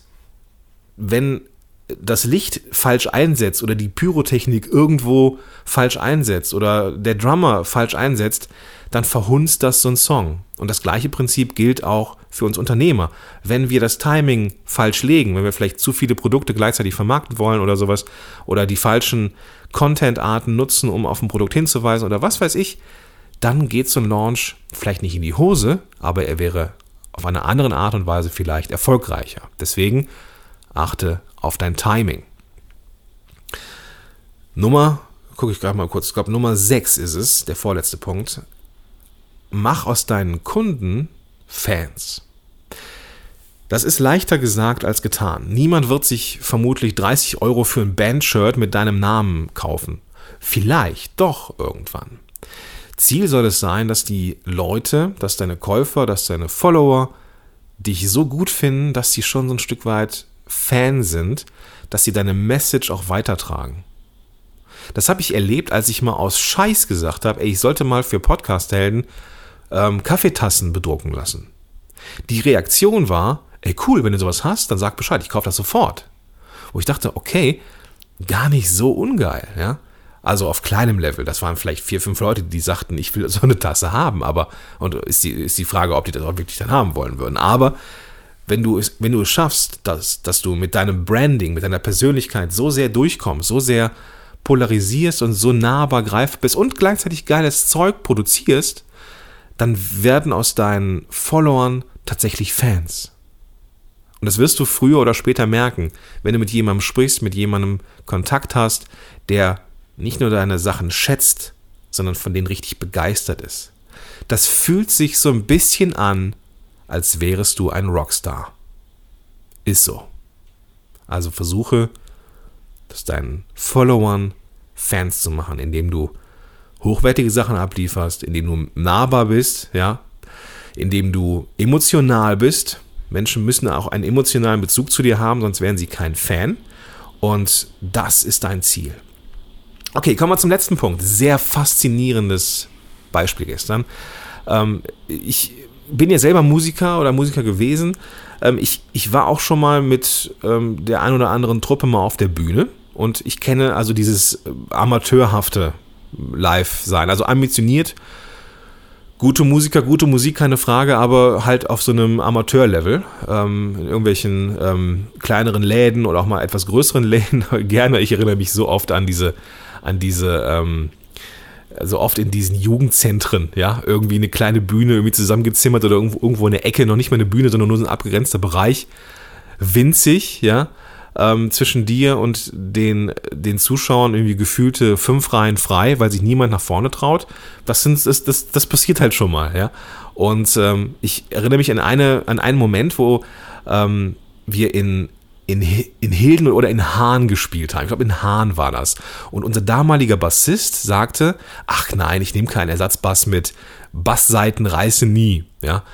wenn 0.96 1.42
das 1.88 2.24
Licht 2.24 2.62
falsch 2.72 3.06
einsetzt 3.06 3.62
oder 3.62 3.74
die 3.74 3.88
Pyrotechnik 3.88 4.66
irgendwo 4.72 5.38
falsch 5.64 5.96
einsetzt 5.96 6.52
oder 6.52 6.92
der 6.92 7.14
Drummer 7.14 7.64
falsch 7.64 7.94
einsetzt, 7.94 8.48
dann 8.90 9.04
verhunzt 9.04 9.62
das 9.62 9.82
so 9.82 9.88
ein 9.88 9.96
Song. 9.96 10.40
Und 10.58 10.68
das 10.68 10.82
gleiche 10.82 11.08
Prinzip 11.08 11.54
gilt 11.54 11.84
auch 11.84 12.16
für 12.30 12.44
uns 12.44 12.58
Unternehmer. 12.58 13.10
Wenn 13.44 13.70
wir 13.70 13.80
das 13.80 13.98
Timing 13.98 14.54
falsch 14.64 15.02
legen, 15.02 15.36
wenn 15.36 15.44
wir 15.44 15.52
vielleicht 15.52 15.80
zu 15.80 15.92
viele 15.92 16.14
Produkte 16.14 16.54
gleichzeitig 16.54 16.94
vermarkten 16.94 17.38
wollen 17.38 17.60
oder 17.60 17.76
sowas 17.76 18.04
oder 18.46 18.66
die 18.66 18.76
falschen 18.76 19.32
Content-Arten 19.72 20.56
nutzen, 20.56 20.88
um 20.88 21.06
auf 21.06 21.22
ein 21.22 21.28
Produkt 21.28 21.54
hinzuweisen 21.54 22.06
oder 22.06 22.22
was 22.22 22.40
weiß 22.40 22.54
ich, 22.54 22.78
dann 23.40 23.68
geht 23.68 23.88
so 23.88 24.00
ein 24.00 24.08
Launch 24.08 24.56
vielleicht 24.72 25.02
nicht 25.02 25.14
in 25.14 25.22
die 25.22 25.34
Hose, 25.34 25.80
aber 26.00 26.24
er 26.26 26.38
wäre 26.38 26.72
auf 27.12 27.26
eine 27.26 27.44
andere 27.44 27.74
Art 27.74 27.94
und 27.94 28.06
Weise 28.06 28.30
vielleicht 28.30 28.70
erfolgreicher. 28.70 29.42
Deswegen 29.60 30.08
achte 30.76 31.20
auf 31.36 31.58
dein 31.58 31.76
Timing. 31.76 32.22
Nummer, 34.54 35.00
gucke 35.36 35.52
ich 35.52 35.60
gerade 35.60 35.76
mal 35.76 35.88
kurz, 35.88 36.08
ich 36.08 36.14
glaube 36.14 36.32
Nummer 36.32 36.56
6 36.56 36.98
ist 36.98 37.14
es, 37.14 37.44
der 37.44 37.56
vorletzte 37.56 37.96
Punkt. 37.96 38.42
Mach 39.50 39.86
aus 39.86 40.06
deinen 40.06 40.42
Kunden 40.44 41.08
Fans. 41.46 42.22
Das 43.68 43.84
ist 43.84 43.98
leichter 43.98 44.38
gesagt 44.38 44.84
als 44.84 45.02
getan. 45.02 45.48
Niemand 45.48 45.88
wird 45.88 46.04
sich 46.04 46.38
vermutlich 46.40 46.94
30 46.94 47.42
Euro 47.42 47.64
für 47.64 47.82
ein 47.82 47.94
Bandshirt 47.94 48.56
mit 48.56 48.74
deinem 48.74 49.00
Namen 49.00 49.52
kaufen. 49.54 50.00
Vielleicht 50.38 51.20
doch 51.20 51.58
irgendwann. 51.58 52.20
Ziel 52.96 53.28
soll 53.28 53.44
es 53.46 53.60
sein, 53.60 53.88
dass 53.88 54.04
die 54.04 54.38
Leute, 54.44 55.12
dass 55.18 55.36
deine 55.36 55.56
Käufer, 55.56 56.06
dass 56.06 56.26
deine 56.26 56.48
Follower 56.48 57.12
dich 57.78 58.10
so 58.10 58.26
gut 58.26 58.48
finden, 58.48 58.92
dass 58.92 59.12
sie 59.12 59.22
schon 59.22 59.48
so 59.48 59.54
ein 59.54 59.58
Stück 59.58 59.84
weit 59.84 60.26
Fan 60.46 61.02
sind, 61.02 61.46
dass 61.90 62.04
sie 62.04 62.12
deine 62.12 62.34
Message 62.34 62.90
auch 62.90 63.08
weitertragen. 63.08 63.84
Das 64.94 65.08
habe 65.08 65.20
ich 65.20 65.34
erlebt, 65.34 65.72
als 65.72 65.88
ich 65.88 66.02
mal 66.02 66.12
aus 66.12 66.38
Scheiß 66.38 66.86
gesagt 66.86 67.24
habe, 67.24 67.40
ey, 67.40 67.48
ich 67.48 67.60
sollte 67.60 67.84
mal 67.84 68.02
für 68.02 68.20
Podcast-Helden 68.20 69.06
ähm, 69.70 70.02
Kaffeetassen 70.02 70.72
bedrucken 70.72 71.12
lassen. 71.12 71.48
Die 72.30 72.40
Reaktion 72.40 73.08
war, 73.08 73.42
ey, 73.62 73.74
cool, 73.86 74.04
wenn 74.04 74.12
du 74.12 74.18
sowas 74.18 74.44
hast, 74.44 74.70
dann 74.70 74.78
sag 74.78 74.96
Bescheid, 74.96 75.22
ich 75.22 75.28
kaufe 75.28 75.46
das 75.46 75.56
sofort. 75.56 76.08
Wo 76.72 76.78
ich 76.78 76.84
dachte, 76.84 77.16
okay, 77.16 77.60
gar 78.26 78.48
nicht 78.48 78.70
so 78.70 78.92
ungeil, 78.92 79.46
ja. 79.58 79.78
Also 80.22 80.48
auf 80.48 80.62
kleinem 80.62 80.98
Level, 80.98 81.24
das 81.24 81.40
waren 81.40 81.56
vielleicht 81.56 81.84
vier, 81.84 82.00
fünf 82.00 82.18
Leute, 82.18 82.42
die 82.42 82.58
sagten, 82.58 82.98
ich 82.98 83.14
will 83.14 83.28
so 83.28 83.42
eine 83.42 83.60
Tasse 83.60 83.92
haben, 83.92 84.24
aber, 84.24 84.48
und 84.80 84.96
ist 84.96 85.22
die, 85.22 85.30
ist 85.30 85.56
die 85.56 85.64
Frage, 85.64 85.94
ob 85.94 86.04
die 86.04 86.10
das 86.10 86.24
auch 86.24 86.36
wirklich 86.36 86.58
dann 86.58 86.70
haben 86.70 86.96
wollen 86.96 87.18
würden. 87.20 87.36
Aber 87.36 87.76
wenn 88.46 88.62
du 88.62 88.78
es, 88.78 88.96
wenn 88.98 89.12
du 89.12 89.22
es 89.22 89.28
schaffst, 89.28 89.80
dass, 89.84 90.22
dass 90.22 90.42
du 90.42 90.54
mit 90.54 90.74
deinem 90.74 91.04
Branding, 91.04 91.54
mit 91.54 91.62
deiner 91.62 91.78
Persönlichkeit 91.78 92.52
so 92.52 92.70
sehr 92.70 92.88
durchkommst, 92.88 93.48
so 93.48 93.60
sehr 93.60 93.92
polarisierst 94.44 95.22
und 95.22 95.32
so 95.32 95.52
nahbar 95.52 96.02
greifbar 96.04 96.40
bist 96.40 96.54
und 96.54 96.76
gleichzeitig 96.76 97.26
geiles 97.26 97.66
Zeug 97.66 98.02
produzierst, 98.04 98.84
dann 99.56 99.76
werden 100.02 100.32
aus 100.32 100.54
deinen 100.54 101.06
Followern 101.10 101.84
tatsächlich 102.04 102.52
Fans. 102.52 103.12
Und 104.20 104.26
das 104.26 104.38
wirst 104.38 104.58
du 104.60 104.64
früher 104.64 104.98
oder 104.98 105.14
später 105.14 105.46
merken, 105.46 105.90
wenn 106.22 106.32
du 106.32 106.38
mit 106.38 106.50
jemandem 106.50 106.80
sprichst, 106.80 107.22
mit 107.22 107.34
jemandem 107.34 107.80
Kontakt 108.06 108.54
hast, 108.54 108.86
der 109.28 109.60
nicht 109.96 110.20
nur 110.20 110.30
deine 110.30 110.58
Sachen 110.58 110.90
schätzt, 110.90 111.52
sondern 111.90 112.14
von 112.14 112.32
denen 112.32 112.46
richtig 112.46 112.78
begeistert 112.78 113.40
ist. 113.40 113.72
Das 114.28 114.46
fühlt 114.46 114.90
sich 114.90 115.18
so 115.18 115.30
ein 115.30 115.44
bisschen 115.44 115.96
an 115.96 116.34
als 116.88 117.20
wärest 117.20 117.58
du 117.58 117.70
ein 117.70 117.86
Rockstar. 117.86 118.52
Ist 119.64 119.84
so. 119.84 120.06
Also 121.06 121.30
versuche, 121.30 121.90
das 122.88 123.04
deinen 123.04 123.44
Followern 123.54 124.34
Fans 124.74 125.22
zu 125.22 125.30
machen, 125.30 125.58
indem 125.58 125.90
du 125.90 126.10
hochwertige 126.82 127.30
Sachen 127.30 127.56
ablieferst, 127.56 128.22
indem 128.22 128.46
du 128.46 128.70
nahbar 128.74 129.26
bist, 129.26 129.70
ja, 129.72 130.00
indem 130.76 131.12
du 131.12 131.48
emotional 131.58 132.36
bist. 132.36 132.80
Menschen 133.08 133.44
müssen 133.44 133.68
auch 133.68 133.88
einen 133.88 134.04
emotionalen 134.04 134.60
Bezug 134.60 134.90
zu 134.90 135.02
dir 135.02 135.18
haben, 135.18 135.40
sonst 135.40 135.60
wären 135.60 135.78
sie 135.78 135.86
kein 135.86 136.14
Fan. 136.14 136.58
Und 137.20 137.68
das 137.80 138.24
ist 138.24 138.44
dein 138.44 138.62
Ziel. 138.62 138.94
Okay, 139.94 140.14
kommen 140.14 140.32
wir 140.32 140.36
zum 140.36 140.50
letzten 140.50 140.76
Punkt. 140.76 141.00
Sehr 141.02 141.38
faszinierendes 141.38 142.68
Beispiel 143.12 143.46
gestern. 143.46 143.84
Ähm, 144.46 144.82
ich 145.08 145.54
bin 145.90 146.10
ja 146.10 146.18
selber 146.18 146.42
Musiker 146.42 147.00
oder 147.00 147.12
Musiker 147.12 147.42
gewesen. 147.42 147.96
Ähm, 148.42 148.58
ich, 148.58 148.82
ich 148.92 149.12
war 149.12 149.26
auch 149.26 149.40
schon 149.40 149.60
mal 149.60 149.82
mit 149.82 150.34
ähm, 150.42 150.84
der 150.84 151.02
ein 151.02 151.14
oder 151.14 151.30
anderen 151.30 151.60
Truppe 151.60 151.86
mal 151.86 152.00
auf 152.00 152.16
der 152.16 152.28
Bühne 152.28 152.68
und 152.94 153.22
ich 153.24 153.40
kenne 153.40 153.74
also 153.74 153.92
dieses 153.92 154.34
äh, 154.46 154.50
amateurhafte 154.70 155.72
Live-Sein, 156.32 157.10
also 157.10 157.24
ambitioniert. 157.24 157.94
Gute 159.18 159.44
Musiker, 159.44 159.80
gute 159.80 160.06
Musik, 160.06 160.36
keine 160.36 160.58
Frage, 160.58 160.98
aber 160.98 161.46
halt 161.46 161.70
auf 161.70 161.82
so 161.82 161.90
einem 161.90 162.20
Amateurlevel. 162.20 163.02
Ähm, 163.26 163.76
in 163.78 163.86
irgendwelchen 163.86 164.58
ähm, 164.60 165.06
kleineren 165.20 165.62
Läden 165.62 166.04
oder 166.04 166.20
auch 166.20 166.26
mal 166.26 166.42
etwas 166.42 166.66
größeren 166.66 167.04
Läden. 167.04 167.44
Gerne, 167.66 168.00
ich 168.00 168.12
erinnere 168.12 168.36
mich 168.36 168.52
so 168.52 168.68
oft 168.68 168.92
an 168.92 169.06
diese, 169.06 169.34
an 169.80 169.98
diese 169.98 170.44
ähm, 170.46 170.90
so 171.82 171.98
oft 171.98 172.18
in 172.18 172.30
diesen 172.30 172.56
Jugendzentren, 172.56 173.50
ja, 173.54 173.82
irgendwie 173.84 174.16
eine 174.16 174.28
kleine 174.28 174.60
Bühne 174.60 174.94
irgendwie 174.94 175.12
zusammengezimmert 175.12 175.84
oder 175.84 175.96
irgendwo, 175.96 176.18
irgendwo 176.22 176.46
eine 176.46 176.64
Ecke, 176.64 176.86
noch 176.86 176.96
nicht 176.96 177.10
mal 177.10 177.16
eine 177.16 177.26
Bühne, 177.26 177.48
sondern 177.48 177.68
nur 177.68 177.78
so 177.78 177.84
ein 177.84 177.90
abgegrenzter 177.90 178.38
Bereich, 178.38 178.86
winzig, 179.58 180.42
ja, 180.42 180.68
ähm, 181.18 181.50
zwischen 181.50 181.86
dir 181.86 182.18
und 182.18 182.50
den, 182.52 183.12
den 183.32 183.58
Zuschauern 183.58 184.14
irgendwie 184.14 184.36
gefühlte 184.36 184.96
fünf 184.96 185.32
Reihen 185.32 185.56
frei, 185.56 185.98
weil 185.98 186.10
sich 186.10 186.22
niemand 186.22 186.52
nach 186.52 186.60
vorne 186.60 186.90
traut. 186.90 187.26
Das, 187.64 187.82
sind, 187.82 188.04
das, 188.04 188.24
das, 188.24 188.50
das 188.50 188.66
passiert 188.66 189.00
halt 189.00 189.14
schon 189.14 189.30
mal, 189.30 189.56
ja. 189.56 189.70
Und 190.14 190.56
ähm, 190.56 190.94
ich 191.00 191.24
erinnere 191.30 191.58
mich 191.58 191.70
an, 191.70 191.78
eine, 191.78 192.22
an 192.26 192.38
einen 192.38 192.58
Moment, 192.58 192.98
wo 192.98 193.24
ähm, 193.66 194.16
wir 194.46 194.74
in, 194.74 195.08
in, 195.46 195.62
in 196.00 196.12
Hilden 196.12 196.48
oder 196.48 196.68
in 196.68 196.96
Hahn 196.96 197.28
gespielt 197.28 197.74
haben. 197.74 197.82
Ich 197.82 197.88
glaube, 197.88 198.04
in 198.04 198.22
Hahn 198.22 198.56
war 198.56 198.72
das. 198.72 198.96
Und 199.30 199.44
unser 199.44 199.60
damaliger 199.60 200.16
Bassist 200.16 200.82
sagte, 200.82 201.36
ach 201.66 201.92
nein, 201.94 202.22
ich 202.22 202.34
nehme 202.34 202.48
keinen 202.48 202.68
Ersatzbass 202.68 203.26
mit. 203.26 203.54
Bassseiten 203.92 204.66
reißen 204.66 205.12
nie. 205.12 205.44
Ja, 205.62 205.84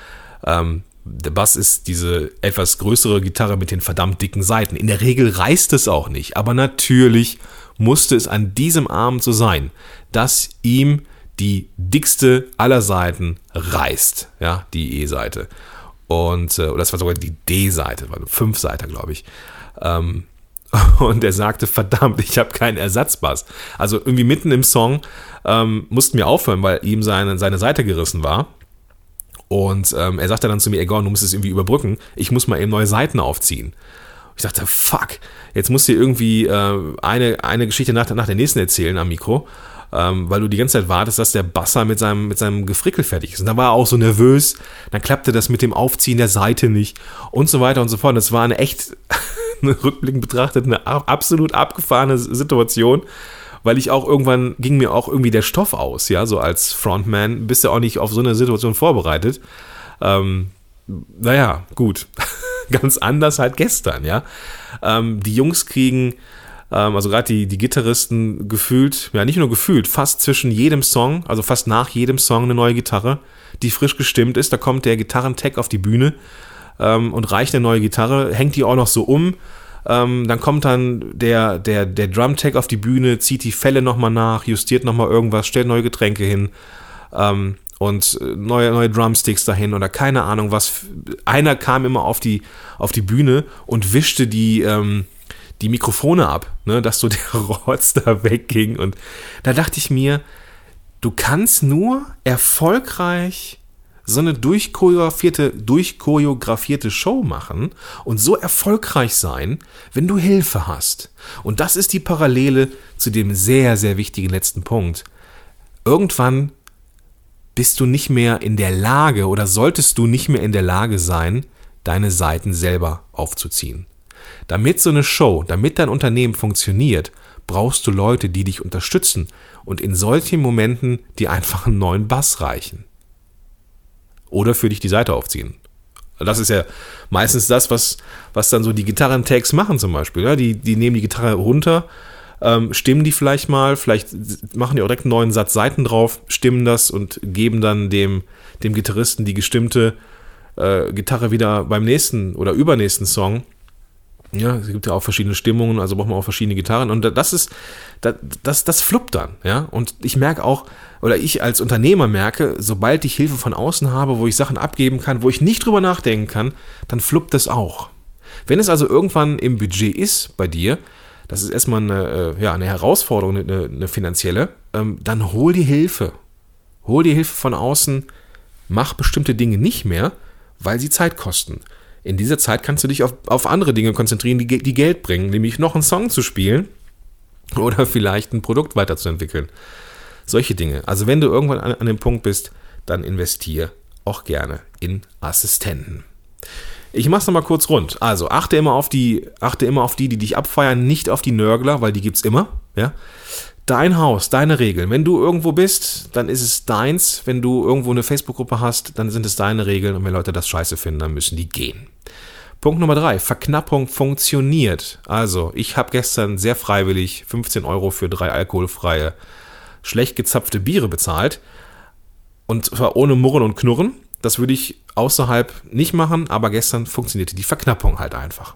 ähm, 0.44 0.82
der 1.04 1.30
Bass 1.30 1.56
ist 1.56 1.88
diese 1.88 2.30
etwas 2.42 2.78
größere 2.78 3.20
Gitarre 3.20 3.56
mit 3.56 3.70
den 3.70 3.80
verdammt 3.80 4.22
dicken 4.22 4.42
Seiten. 4.42 4.76
In 4.76 4.86
der 4.86 5.00
Regel 5.00 5.28
reißt 5.28 5.72
es 5.72 5.88
auch 5.88 6.08
nicht, 6.08 6.36
aber 6.36 6.54
natürlich 6.54 7.38
musste 7.78 8.16
es 8.16 8.28
an 8.28 8.54
diesem 8.54 8.86
Abend 8.86 9.22
so 9.22 9.32
sein, 9.32 9.70
dass 10.12 10.50
ihm 10.62 11.02
die 11.40 11.68
dickste 11.76 12.48
aller 12.56 12.82
Seiten 12.82 13.36
reißt, 13.54 14.28
ja, 14.40 14.66
die 14.72 15.02
E-Seite. 15.02 15.48
Und, 16.12 16.58
äh, 16.58 16.76
das 16.76 16.92
war 16.92 16.98
sogar 16.98 17.14
die 17.14 17.34
D-Seite, 17.48 18.10
war 18.10 18.16
eine 18.16 18.26
Fünf-Seite, 18.26 18.86
glaube 18.86 19.12
ich. 19.12 19.24
Ähm, 19.80 20.24
und 21.00 21.22
er 21.22 21.32
sagte, 21.32 21.66
verdammt, 21.66 22.20
ich 22.20 22.38
habe 22.38 22.50
keinen 22.50 22.76
Ersatzbass. 22.76 23.44
Also 23.78 23.98
irgendwie 23.98 24.24
mitten 24.24 24.52
im 24.52 24.62
Song 24.62 25.00
ähm, 25.44 25.86
mussten 25.90 26.18
wir 26.18 26.26
aufhören, 26.26 26.62
weil 26.62 26.80
ihm 26.82 27.02
seine, 27.02 27.38
seine 27.38 27.58
Seite 27.58 27.84
gerissen 27.84 28.24
war. 28.24 28.48
Und 29.48 29.94
ähm, 29.98 30.18
er 30.18 30.28
sagte 30.28 30.48
dann 30.48 30.60
zu 30.60 30.70
mir, 30.70 30.80
Egon, 30.80 31.04
du 31.04 31.10
musst 31.10 31.22
es 31.22 31.34
irgendwie 31.34 31.50
überbrücken. 31.50 31.98
Ich 32.16 32.30
muss 32.30 32.46
mal 32.46 32.60
eben 32.60 32.70
neue 32.70 32.86
Seiten 32.86 33.20
aufziehen. 33.20 33.74
Ich 34.34 34.42
dachte, 34.42 34.66
fuck, 34.66 35.08
jetzt 35.52 35.68
musst 35.68 35.88
du 35.88 35.92
irgendwie 35.92 36.46
äh, 36.46 36.94
eine, 37.02 37.44
eine 37.44 37.66
Geschichte 37.66 37.92
nach, 37.92 38.08
nach 38.10 38.26
der 38.26 38.34
nächsten 38.34 38.60
erzählen 38.60 38.96
am 38.96 39.08
Mikro 39.08 39.46
ähm, 39.92 40.30
weil 40.30 40.40
du 40.40 40.48
die 40.48 40.56
ganze 40.56 40.78
Zeit 40.78 40.88
wartest, 40.88 41.18
dass 41.18 41.32
der 41.32 41.42
Basser 41.42 41.84
mit 41.84 41.98
seinem, 41.98 42.28
mit 42.28 42.38
seinem 42.38 42.66
Gefrickel 42.66 43.04
fertig 43.04 43.34
ist. 43.34 43.40
Und 43.40 43.46
dann 43.46 43.56
war 43.56 43.70
er 43.70 43.72
auch 43.72 43.86
so 43.86 43.96
nervös, 43.96 44.56
dann 44.90 45.02
klappte 45.02 45.32
das 45.32 45.48
mit 45.48 45.62
dem 45.62 45.72
Aufziehen 45.72 46.18
der 46.18 46.28
Seite 46.28 46.68
nicht 46.68 46.98
und 47.30 47.48
so 47.48 47.60
weiter 47.60 47.82
und 47.82 47.88
so 47.88 47.96
fort. 47.96 48.16
Das 48.16 48.32
war 48.32 48.44
eine 48.44 48.58
echt, 48.58 48.96
rückblickend 49.62 50.22
betrachtet, 50.22 50.66
eine 50.66 50.86
absolut 50.86 51.54
abgefahrene 51.54 52.18
Situation 52.18 53.02
weil 53.64 53.78
ich 53.78 53.90
auch 53.90 54.06
irgendwann 54.06 54.54
ging 54.58 54.76
mir 54.76 54.92
auch 54.92 55.08
irgendwie 55.08 55.30
der 55.30 55.42
Stoff 55.42 55.72
aus, 55.72 56.08
ja, 56.08 56.26
so 56.26 56.38
als 56.38 56.72
Frontman 56.72 57.46
bist 57.46 57.64
du 57.64 57.70
auch 57.70 57.78
nicht 57.78 57.98
auf 57.98 58.12
so 58.12 58.20
eine 58.20 58.34
Situation 58.34 58.74
vorbereitet. 58.74 59.40
Ähm, 60.00 60.50
naja, 61.20 61.64
gut. 61.74 62.06
Ganz 62.70 62.96
anders 62.98 63.38
halt 63.38 63.56
gestern, 63.56 64.04
ja. 64.04 64.24
Ähm, 64.82 65.20
die 65.20 65.34
Jungs 65.34 65.66
kriegen 65.66 66.14
ähm, 66.72 66.96
also 66.96 67.10
gerade 67.10 67.24
die, 67.24 67.46
die 67.46 67.58
Gitarristen 67.58 68.48
gefühlt, 68.48 69.10
ja 69.12 69.24
nicht 69.24 69.36
nur 69.36 69.50
gefühlt, 69.50 69.86
fast 69.86 70.22
zwischen 70.22 70.50
jedem 70.50 70.82
Song, 70.82 71.24
also 71.26 71.42
fast 71.42 71.66
nach 71.66 71.90
jedem 71.90 72.18
Song 72.18 72.44
eine 72.44 72.54
neue 72.54 72.74
Gitarre, 72.74 73.18
die 73.62 73.70
frisch 73.70 73.96
gestimmt 73.96 74.36
ist. 74.36 74.52
Da 74.52 74.56
kommt 74.56 74.84
der 74.84 74.96
Gitarrentech 74.96 75.58
auf 75.58 75.68
die 75.68 75.78
Bühne 75.78 76.14
ähm, 76.80 77.12
und 77.12 77.30
reicht 77.30 77.54
eine 77.54 77.62
neue 77.62 77.80
Gitarre, 77.80 78.34
hängt 78.34 78.56
die 78.56 78.64
auch 78.64 78.76
noch 78.76 78.86
so 78.86 79.02
um. 79.02 79.34
Ähm, 79.84 80.28
dann 80.28 80.40
kommt 80.40 80.64
dann 80.64 81.04
der, 81.12 81.58
der, 81.58 81.86
der 81.86 82.08
Drum-Tech 82.08 82.54
auf 82.56 82.68
die 82.68 82.76
Bühne, 82.76 83.18
zieht 83.18 83.44
die 83.44 83.52
Fälle 83.52 83.82
nochmal 83.82 84.12
nach, 84.12 84.44
justiert 84.44 84.84
nochmal 84.84 85.08
irgendwas, 85.08 85.46
stellt 85.46 85.66
neue 85.66 85.82
Getränke 85.82 86.24
hin 86.24 86.50
ähm, 87.12 87.56
und 87.80 88.16
äh, 88.20 88.36
neue, 88.36 88.70
neue 88.70 88.88
Drumsticks 88.88 89.44
dahin 89.44 89.74
oder 89.74 89.88
keine 89.88 90.22
Ahnung 90.22 90.52
was. 90.52 90.86
Einer 91.24 91.56
kam 91.56 91.84
immer 91.84 92.04
auf 92.04 92.20
die, 92.20 92.42
auf 92.78 92.92
die 92.92 93.02
Bühne 93.02 93.44
und 93.66 93.92
wischte 93.92 94.28
die, 94.28 94.62
ähm, 94.62 95.04
die 95.62 95.68
Mikrofone 95.68 96.28
ab, 96.28 96.52
ne, 96.64 96.82
dass 96.82 96.98
so 96.98 97.08
der 97.08 97.30
Rotz 97.34 97.94
da 97.94 98.22
wegging. 98.22 98.78
Und 98.78 98.96
da 99.42 99.52
dachte 99.52 99.78
ich 99.78 99.90
mir, 99.90 100.20
du 101.00 101.10
kannst 101.10 101.62
nur 101.62 102.04
erfolgreich 102.24 103.58
so 104.04 104.18
eine 104.18 104.34
durchchoreografierte, 104.34 105.50
durchchoreografierte 105.50 106.90
Show 106.90 107.22
machen 107.22 107.70
und 108.04 108.18
so 108.18 108.36
erfolgreich 108.36 109.14
sein, 109.14 109.60
wenn 109.92 110.08
du 110.08 110.18
Hilfe 110.18 110.66
hast. 110.66 111.10
Und 111.44 111.60
das 111.60 111.76
ist 111.76 111.92
die 111.92 112.00
Parallele 112.00 112.68
zu 112.96 113.10
dem 113.10 113.34
sehr, 113.34 113.76
sehr 113.76 113.96
wichtigen 113.96 114.28
letzten 114.28 114.62
Punkt. 114.62 115.04
Irgendwann 115.84 116.50
bist 117.54 117.78
du 117.78 117.86
nicht 117.86 118.10
mehr 118.10 118.42
in 118.42 118.56
der 118.56 118.72
Lage 118.72 119.28
oder 119.28 119.46
solltest 119.46 119.98
du 119.98 120.06
nicht 120.06 120.28
mehr 120.28 120.42
in 120.42 120.52
der 120.52 120.62
Lage 120.62 120.98
sein, 120.98 121.46
deine 121.84 122.10
Seiten 122.10 122.54
selber 122.54 123.04
aufzuziehen. 123.12 123.86
Damit 124.46 124.80
so 124.80 124.90
eine 124.90 125.04
Show, 125.04 125.44
damit 125.46 125.78
dein 125.78 125.88
Unternehmen 125.88 126.34
funktioniert, 126.34 127.12
brauchst 127.46 127.86
du 127.86 127.90
Leute, 127.90 128.28
die 128.28 128.44
dich 128.44 128.64
unterstützen 128.64 129.28
und 129.64 129.80
in 129.80 129.94
solchen 129.94 130.40
Momenten 130.40 131.00
dir 131.18 131.30
einfach 131.30 131.66
einen 131.66 131.78
neuen 131.78 132.08
Bass 132.08 132.40
reichen. 132.40 132.84
Oder 134.30 134.54
für 134.54 134.68
dich 134.68 134.80
die 134.80 134.88
Seite 134.88 135.14
aufziehen. 135.14 135.54
Das 136.18 136.38
ist 136.38 136.50
ja 136.50 136.64
meistens 137.10 137.46
das, 137.46 137.70
was, 137.70 137.96
was 138.32 138.50
dann 138.50 138.62
so 138.62 138.72
die 138.72 138.84
Gitarren-Tags 138.84 139.52
machen 139.52 139.78
zum 139.78 139.92
Beispiel. 139.92 140.22
Ja, 140.22 140.36
die, 140.36 140.54
die 140.54 140.76
nehmen 140.76 140.94
die 140.94 141.02
Gitarre 141.02 141.34
runter, 141.34 141.88
ähm, 142.40 142.72
stimmen 142.72 143.04
die 143.04 143.12
vielleicht 143.12 143.48
mal, 143.48 143.76
vielleicht 143.76 144.08
machen 144.56 144.76
die 144.76 144.82
auch 144.82 144.86
direkt 144.86 145.04
einen 145.04 145.10
neuen 145.10 145.32
Satz 145.32 145.52
Seiten 145.52 145.84
drauf, 145.84 146.20
stimmen 146.28 146.64
das 146.64 146.90
und 146.90 147.20
geben 147.22 147.60
dann 147.60 147.90
dem, 147.90 148.22
dem 148.62 148.74
Gitarristen 148.74 149.24
die 149.24 149.34
gestimmte 149.34 149.94
äh, 150.56 150.92
Gitarre 150.92 151.30
wieder 151.30 151.64
beim 151.64 151.84
nächsten 151.84 152.34
oder 152.34 152.52
übernächsten 152.52 153.06
Song 153.06 153.44
ja, 154.32 154.56
es 154.56 154.68
gibt 154.68 154.86
ja 154.86 154.94
auch 154.94 155.02
verschiedene 155.02 155.34
Stimmungen, 155.34 155.78
also 155.78 155.94
braucht 155.94 156.08
man 156.08 156.18
auch 156.18 156.24
verschiedene 156.24 156.54
Gitarren. 156.54 156.90
Und 156.90 157.02
das 157.02 157.32
ist, 157.32 157.50
das, 158.00 158.14
das, 158.42 158.64
das 158.64 158.80
fluppt 158.80 159.14
dann, 159.14 159.36
ja. 159.44 159.68
Und 159.70 159.94
ich 160.02 160.16
merke 160.16 160.42
auch, 160.42 160.64
oder 161.02 161.16
ich 161.16 161.42
als 161.42 161.60
Unternehmer 161.60 162.08
merke, 162.08 162.56
sobald 162.58 163.04
ich 163.04 163.14
Hilfe 163.14 163.36
von 163.36 163.52
außen 163.52 163.90
habe, 163.90 164.18
wo 164.18 164.26
ich 164.26 164.34
Sachen 164.34 164.56
abgeben 164.56 165.00
kann, 165.00 165.22
wo 165.22 165.28
ich 165.28 165.42
nicht 165.42 165.66
drüber 165.66 165.82
nachdenken 165.82 166.28
kann, 166.28 166.54
dann 166.88 167.00
fluppt 167.00 167.34
das 167.34 167.46
auch. 167.46 167.90
Wenn 168.46 168.58
es 168.58 168.70
also 168.70 168.88
irgendwann 168.88 169.38
im 169.38 169.58
Budget 169.58 169.94
ist 169.94 170.36
bei 170.36 170.46
dir, 170.46 170.78
das 171.28 171.42
ist 171.42 171.50
erstmal 171.50 171.82
eine, 171.82 172.34
äh, 172.38 172.42
ja, 172.42 172.54
eine 172.54 172.66
Herausforderung, 172.66 173.36
eine, 173.36 173.64
eine 173.64 173.88
finanzielle, 173.88 174.50
ähm, 174.72 174.98
dann 175.02 175.32
hol 175.32 175.52
dir 175.52 175.64
Hilfe. 175.64 176.12
Hol 176.86 177.04
dir 177.04 177.14
Hilfe 177.14 177.34
von 177.34 177.54
außen, 177.54 178.06
mach 178.68 178.94
bestimmte 178.94 179.34
Dinge 179.34 179.58
nicht 179.58 179.84
mehr, 179.84 180.12
weil 180.58 180.80
sie 180.80 180.90
Zeit 180.90 181.16
kosten. 181.16 181.60
In 182.04 182.16
dieser 182.16 182.38
Zeit 182.38 182.62
kannst 182.62 182.82
du 182.84 182.88
dich 182.88 183.02
auf, 183.02 183.14
auf 183.26 183.46
andere 183.46 183.74
Dinge 183.74 183.92
konzentrieren, 183.92 184.38
die, 184.38 184.46
die 184.46 184.74
Geld 184.74 185.02
bringen, 185.02 185.30
nämlich 185.30 185.58
noch 185.58 185.74
einen 185.74 185.82
Song 185.82 186.10
zu 186.10 186.22
spielen 186.22 186.68
oder 187.56 187.86
vielleicht 187.86 188.32
ein 188.32 188.42
Produkt 188.42 188.76
weiterzuentwickeln. 188.76 189.48
Solche 190.26 190.54
Dinge. 190.54 190.86
Also 190.86 191.06
wenn 191.06 191.20
du 191.20 191.28
irgendwann 191.28 191.60
an, 191.60 191.74
an 191.74 191.86
dem 191.86 191.98
Punkt 191.98 192.22
bist, 192.22 192.52
dann 192.86 193.04
investier 193.04 193.72
auch 194.04 194.24
gerne 194.24 194.60
in 194.80 195.02
Assistenten. 195.20 196.04
Ich 196.92 197.08
mach's 197.08 197.26
nochmal 197.26 197.42
kurz 197.42 197.68
rund. 197.68 198.00
Also 198.02 198.28
achte 198.28 198.56
immer 198.56 198.72
auf 198.72 198.88
die, 198.88 199.28
achte 199.40 199.64
immer 199.66 199.82
auf 199.82 199.96
die, 199.96 200.08
die 200.08 200.18
dich 200.18 200.36
abfeiern, 200.36 200.86
nicht 200.86 201.08
auf 201.08 201.22
die 201.22 201.32
Nörgler, 201.32 201.80
weil 201.80 201.92
die 201.92 202.02
gibt's 202.02 202.20
immer. 202.22 202.48
Ja? 202.76 202.92
Dein 203.64 203.96
Haus, 203.96 204.28
deine 204.28 204.58
Regeln. 204.58 204.90
Wenn 204.90 205.04
du 205.04 205.18
irgendwo 205.18 205.52
bist, 205.52 206.10
dann 206.12 206.28
ist 206.28 206.42
es 206.42 206.66
deins. 206.66 207.22
Wenn 207.24 207.40
du 207.40 207.64
irgendwo 207.66 207.92
eine 207.92 208.02
Facebook-Gruppe 208.02 208.60
hast, 208.60 208.98
dann 208.98 209.10
sind 209.10 209.24
es 209.24 209.36
deine 209.36 209.66
Regeln. 209.66 209.96
Und 209.96 210.04
wenn 210.04 210.12
Leute 210.12 210.32
das 210.32 210.48
scheiße 210.48 210.76
finden, 210.76 211.00
dann 211.00 211.14
müssen 211.14 211.36
die 211.36 211.48
gehen. 211.48 211.86
Punkt 212.62 212.78
Nummer 212.78 212.94
drei, 212.94 213.18
Verknappung 213.18 213.88
funktioniert. 213.88 215.00
Also, 215.08 215.50
ich 215.56 215.76
habe 215.76 215.90
gestern 215.90 216.38
sehr 216.38 216.54
freiwillig 216.54 217.24
15 217.26 217.64
Euro 217.64 217.90
für 217.90 218.08
drei 218.08 218.30
alkoholfreie, 218.30 219.14
schlecht 219.82 220.14
gezapfte 220.14 220.60
Biere 220.60 220.86
bezahlt. 220.86 221.40
Und 222.46 222.66
zwar 222.66 222.94
ohne 222.94 223.16
Murren 223.16 223.42
und 223.42 223.56
Knurren. 223.56 223.94
Das 224.22 224.38
würde 224.38 224.52
ich 224.52 224.76
außerhalb 224.94 225.52
nicht 225.72 225.92
machen, 225.92 226.30
aber 226.30 226.50
gestern 226.50 226.86
funktionierte 226.86 227.34
die 227.34 227.42
Verknappung 227.42 227.98
halt 227.98 228.14
einfach. 228.14 228.54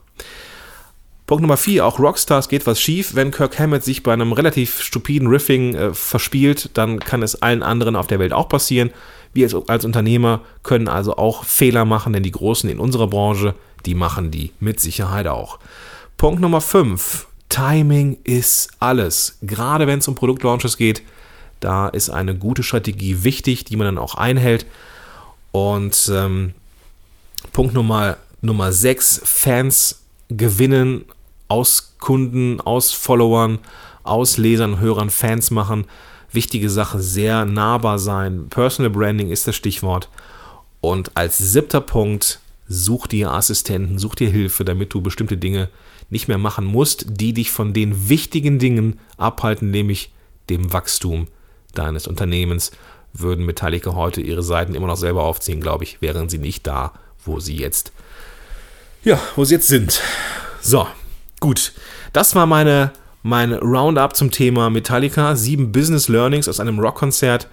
Punkt 1.26 1.42
Nummer 1.42 1.56
4, 1.56 1.84
auch 1.84 1.98
Rockstars 1.98 2.48
geht 2.48 2.64
was 2.68 2.80
schief. 2.80 3.16
Wenn 3.16 3.32
Kirk 3.32 3.58
Hammett 3.58 3.82
sich 3.82 4.04
bei 4.04 4.12
einem 4.12 4.32
relativ 4.32 4.82
stupiden 4.82 5.26
Riffing 5.26 5.74
äh, 5.74 5.92
verspielt, 5.92 6.70
dann 6.74 7.00
kann 7.00 7.24
es 7.24 7.42
allen 7.42 7.64
anderen 7.64 7.96
auf 7.96 8.06
der 8.06 8.20
Welt 8.20 8.32
auch 8.32 8.48
passieren. 8.48 8.92
Wir 9.32 9.46
als, 9.46 9.68
als 9.68 9.84
Unternehmer 9.84 10.42
können 10.62 10.86
also 10.86 11.16
auch 11.16 11.42
Fehler 11.42 11.84
machen, 11.84 12.12
denn 12.12 12.22
die 12.22 12.30
Großen 12.30 12.70
in 12.70 12.78
unserer 12.78 13.08
Branche, 13.08 13.56
die 13.86 13.94
machen 13.94 14.30
die 14.30 14.52
mit 14.60 14.80
Sicherheit 14.80 15.26
auch. 15.26 15.58
Punkt 16.16 16.40
Nummer 16.40 16.60
5, 16.60 17.26
Timing 17.48 18.18
ist 18.24 18.70
alles. 18.80 19.38
Gerade 19.42 19.86
wenn 19.86 20.00
es 20.00 20.08
um 20.08 20.14
Produktlaunches 20.14 20.76
geht, 20.76 21.02
da 21.60 21.88
ist 21.88 22.10
eine 22.10 22.34
gute 22.34 22.62
Strategie 22.62 23.24
wichtig, 23.24 23.64
die 23.64 23.76
man 23.76 23.86
dann 23.86 23.98
auch 23.98 24.14
einhält. 24.14 24.66
Und 25.52 26.10
ähm, 26.12 26.52
Punkt 27.52 27.74
Nummer, 27.74 28.18
Nummer 28.42 28.72
6, 28.72 29.22
Fans 29.24 30.02
gewinnen 30.28 31.04
aus 31.48 31.94
Kunden, 31.98 32.60
aus 32.60 32.92
Followern, 32.92 33.58
aus 34.02 34.36
Lesern, 34.36 34.80
Hörern, 34.80 35.10
Fans 35.10 35.50
machen. 35.50 35.86
Wichtige 36.32 36.68
Sache, 36.68 37.00
sehr 37.00 37.44
nahbar 37.44 37.98
sein. 37.98 38.48
Personal 38.50 38.90
Branding 38.90 39.30
ist 39.30 39.46
das 39.46 39.56
Stichwort. 39.56 40.08
Und 40.80 41.16
als 41.16 41.38
siebter 41.38 41.80
Punkt, 41.80 42.40
such 42.68 43.06
dir 43.06 43.30
Assistenten, 43.30 43.98
such 43.98 44.16
dir 44.16 44.28
Hilfe, 44.28 44.64
damit 44.64 44.92
du 44.92 45.00
bestimmte 45.00 45.36
Dinge 45.36 45.68
nicht 46.10 46.28
mehr 46.28 46.38
machen 46.38 46.64
musst, 46.64 47.06
die 47.08 47.32
dich 47.32 47.50
von 47.50 47.72
den 47.72 48.08
wichtigen 48.08 48.58
Dingen 48.58 48.98
abhalten, 49.16 49.70
nämlich 49.70 50.12
dem 50.50 50.72
Wachstum 50.72 51.26
deines 51.74 52.06
Unternehmens. 52.06 52.72
Würden 53.12 53.46
Metallica 53.46 53.94
heute 53.94 54.20
ihre 54.20 54.42
Seiten 54.42 54.74
immer 54.74 54.86
noch 54.86 54.96
selber 54.96 55.24
aufziehen, 55.24 55.60
glaube 55.60 55.84
ich, 55.84 56.02
wären 56.02 56.28
sie 56.28 56.38
nicht 56.38 56.66
da, 56.66 56.92
wo 57.24 57.40
sie 57.40 57.56
jetzt, 57.56 57.92
ja, 59.04 59.18
wo 59.36 59.44
sie 59.44 59.54
jetzt 59.54 59.68
sind. 59.68 60.00
So, 60.60 60.86
gut. 61.40 61.72
Das 62.12 62.34
war 62.34 62.46
meine, 62.46 62.92
mein 63.22 63.52
Roundup 63.52 64.14
zum 64.16 64.30
Thema 64.30 64.70
Metallica. 64.70 65.34
Sieben 65.36 65.72
Business 65.72 66.08
Learnings 66.08 66.48
aus 66.48 66.60
einem 66.60 66.78
Rockkonzert. 66.78 67.48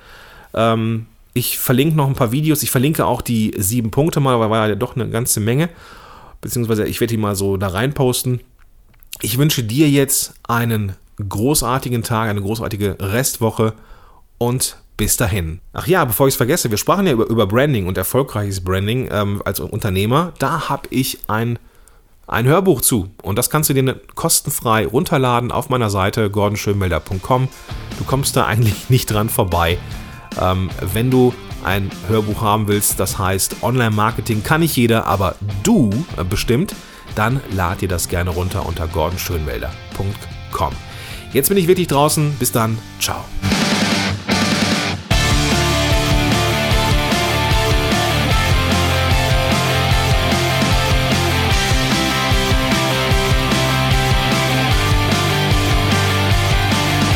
Ähm, 0.53 1.07
ich 1.33 1.57
verlinke 1.57 1.95
noch 1.95 2.07
ein 2.07 2.15
paar 2.15 2.31
Videos. 2.31 2.63
Ich 2.63 2.71
verlinke 2.71 3.05
auch 3.05 3.21
die 3.21 3.53
sieben 3.57 3.91
Punkte 3.91 4.19
mal, 4.19 4.39
weil 4.39 4.49
war 4.49 4.67
ja 4.67 4.75
doch 4.75 4.95
eine 4.95 5.09
ganze 5.09 5.39
Menge 5.39 5.69
beziehungsweise 6.43 6.85
ich 6.85 6.99
werde 6.99 7.13
die 7.13 7.17
mal 7.17 7.35
so 7.35 7.57
da 7.57 7.69
rein 7.69 7.93
posten. 7.93 8.41
Ich 9.21 9.39
wünsche 9.39 9.63
dir 9.63 9.89
jetzt 9.89 10.35
einen 10.47 10.93
großartigen 11.27 12.03
Tag, 12.03 12.29
eine 12.29 12.41
großartige 12.41 12.97
Restwoche 12.99 13.73
und 14.37 14.77
bis 14.97 15.17
dahin. 15.17 15.61
Ach 15.71 15.87
ja, 15.87 16.05
bevor 16.05 16.27
ich 16.27 16.33
es 16.33 16.37
vergesse, 16.37 16.69
wir 16.69 16.77
sprachen 16.77 17.07
ja 17.07 17.13
über, 17.13 17.27
über 17.27 17.47
Branding 17.47 17.87
und 17.87 17.97
erfolgreiches 17.97 18.61
Branding 18.61 19.07
ähm, 19.11 19.41
als 19.45 19.59
Unternehmer. 19.59 20.33
Da 20.37 20.69
habe 20.69 20.87
ich 20.91 21.19
ein, 21.27 21.57
ein 22.27 22.45
Hörbuch 22.45 22.81
zu 22.81 23.09
und 23.21 23.37
das 23.37 23.49
kannst 23.49 23.69
du 23.69 23.73
dir 23.73 24.01
kostenfrei 24.13 24.85
runterladen 24.85 25.51
auf 25.51 25.69
meiner 25.69 25.89
Seite 25.89 26.29
gordonschönmelder.com. 26.29 27.47
Du 27.97 28.03
kommst 28.03 28.35
da 28.35 28.45
eigentlich 28.45 28.89
nicht 28.89 29.09
dran 29.09 29.29
vorbei. 29.29 29.77
Ähm, 30.39 30.69
wenn 30.93 31.11
du 31.11 31.33
ein 31.63 31.89
Hörbuch 32.07 32.41
haben 32.41 32.67
willst, 32.67 32.99
das 32.99 33.17
heißt 33.17 33.57
Online-Marketing 33.63 34.43
kann 34.43 34.61
nicht 34.61 34.75
jeder, 34.75 35.07
aber 35.07 35.35
du 35.63 35.89
äh, 36.17 36.23
bestimmt, 36.23 36.75
dann 37.15 37.41
lad 37.51 37.81
dir 37.81 37.87
das 37.87 38.07
gerne 38.07 38.31
runter 38.31 38.65
unter 38.65 38.87
gordonschönwelder.com. 38.87 40.73
Jetzt 41.31 41.49
bin 41.49 41.57
ich 41.57 41.67
wirklich 41.67 41.87
draußen. 41.87 42.35
Bis 42.39 42.51
dann. 42.51 42.77
Ciao. 42.99 43.25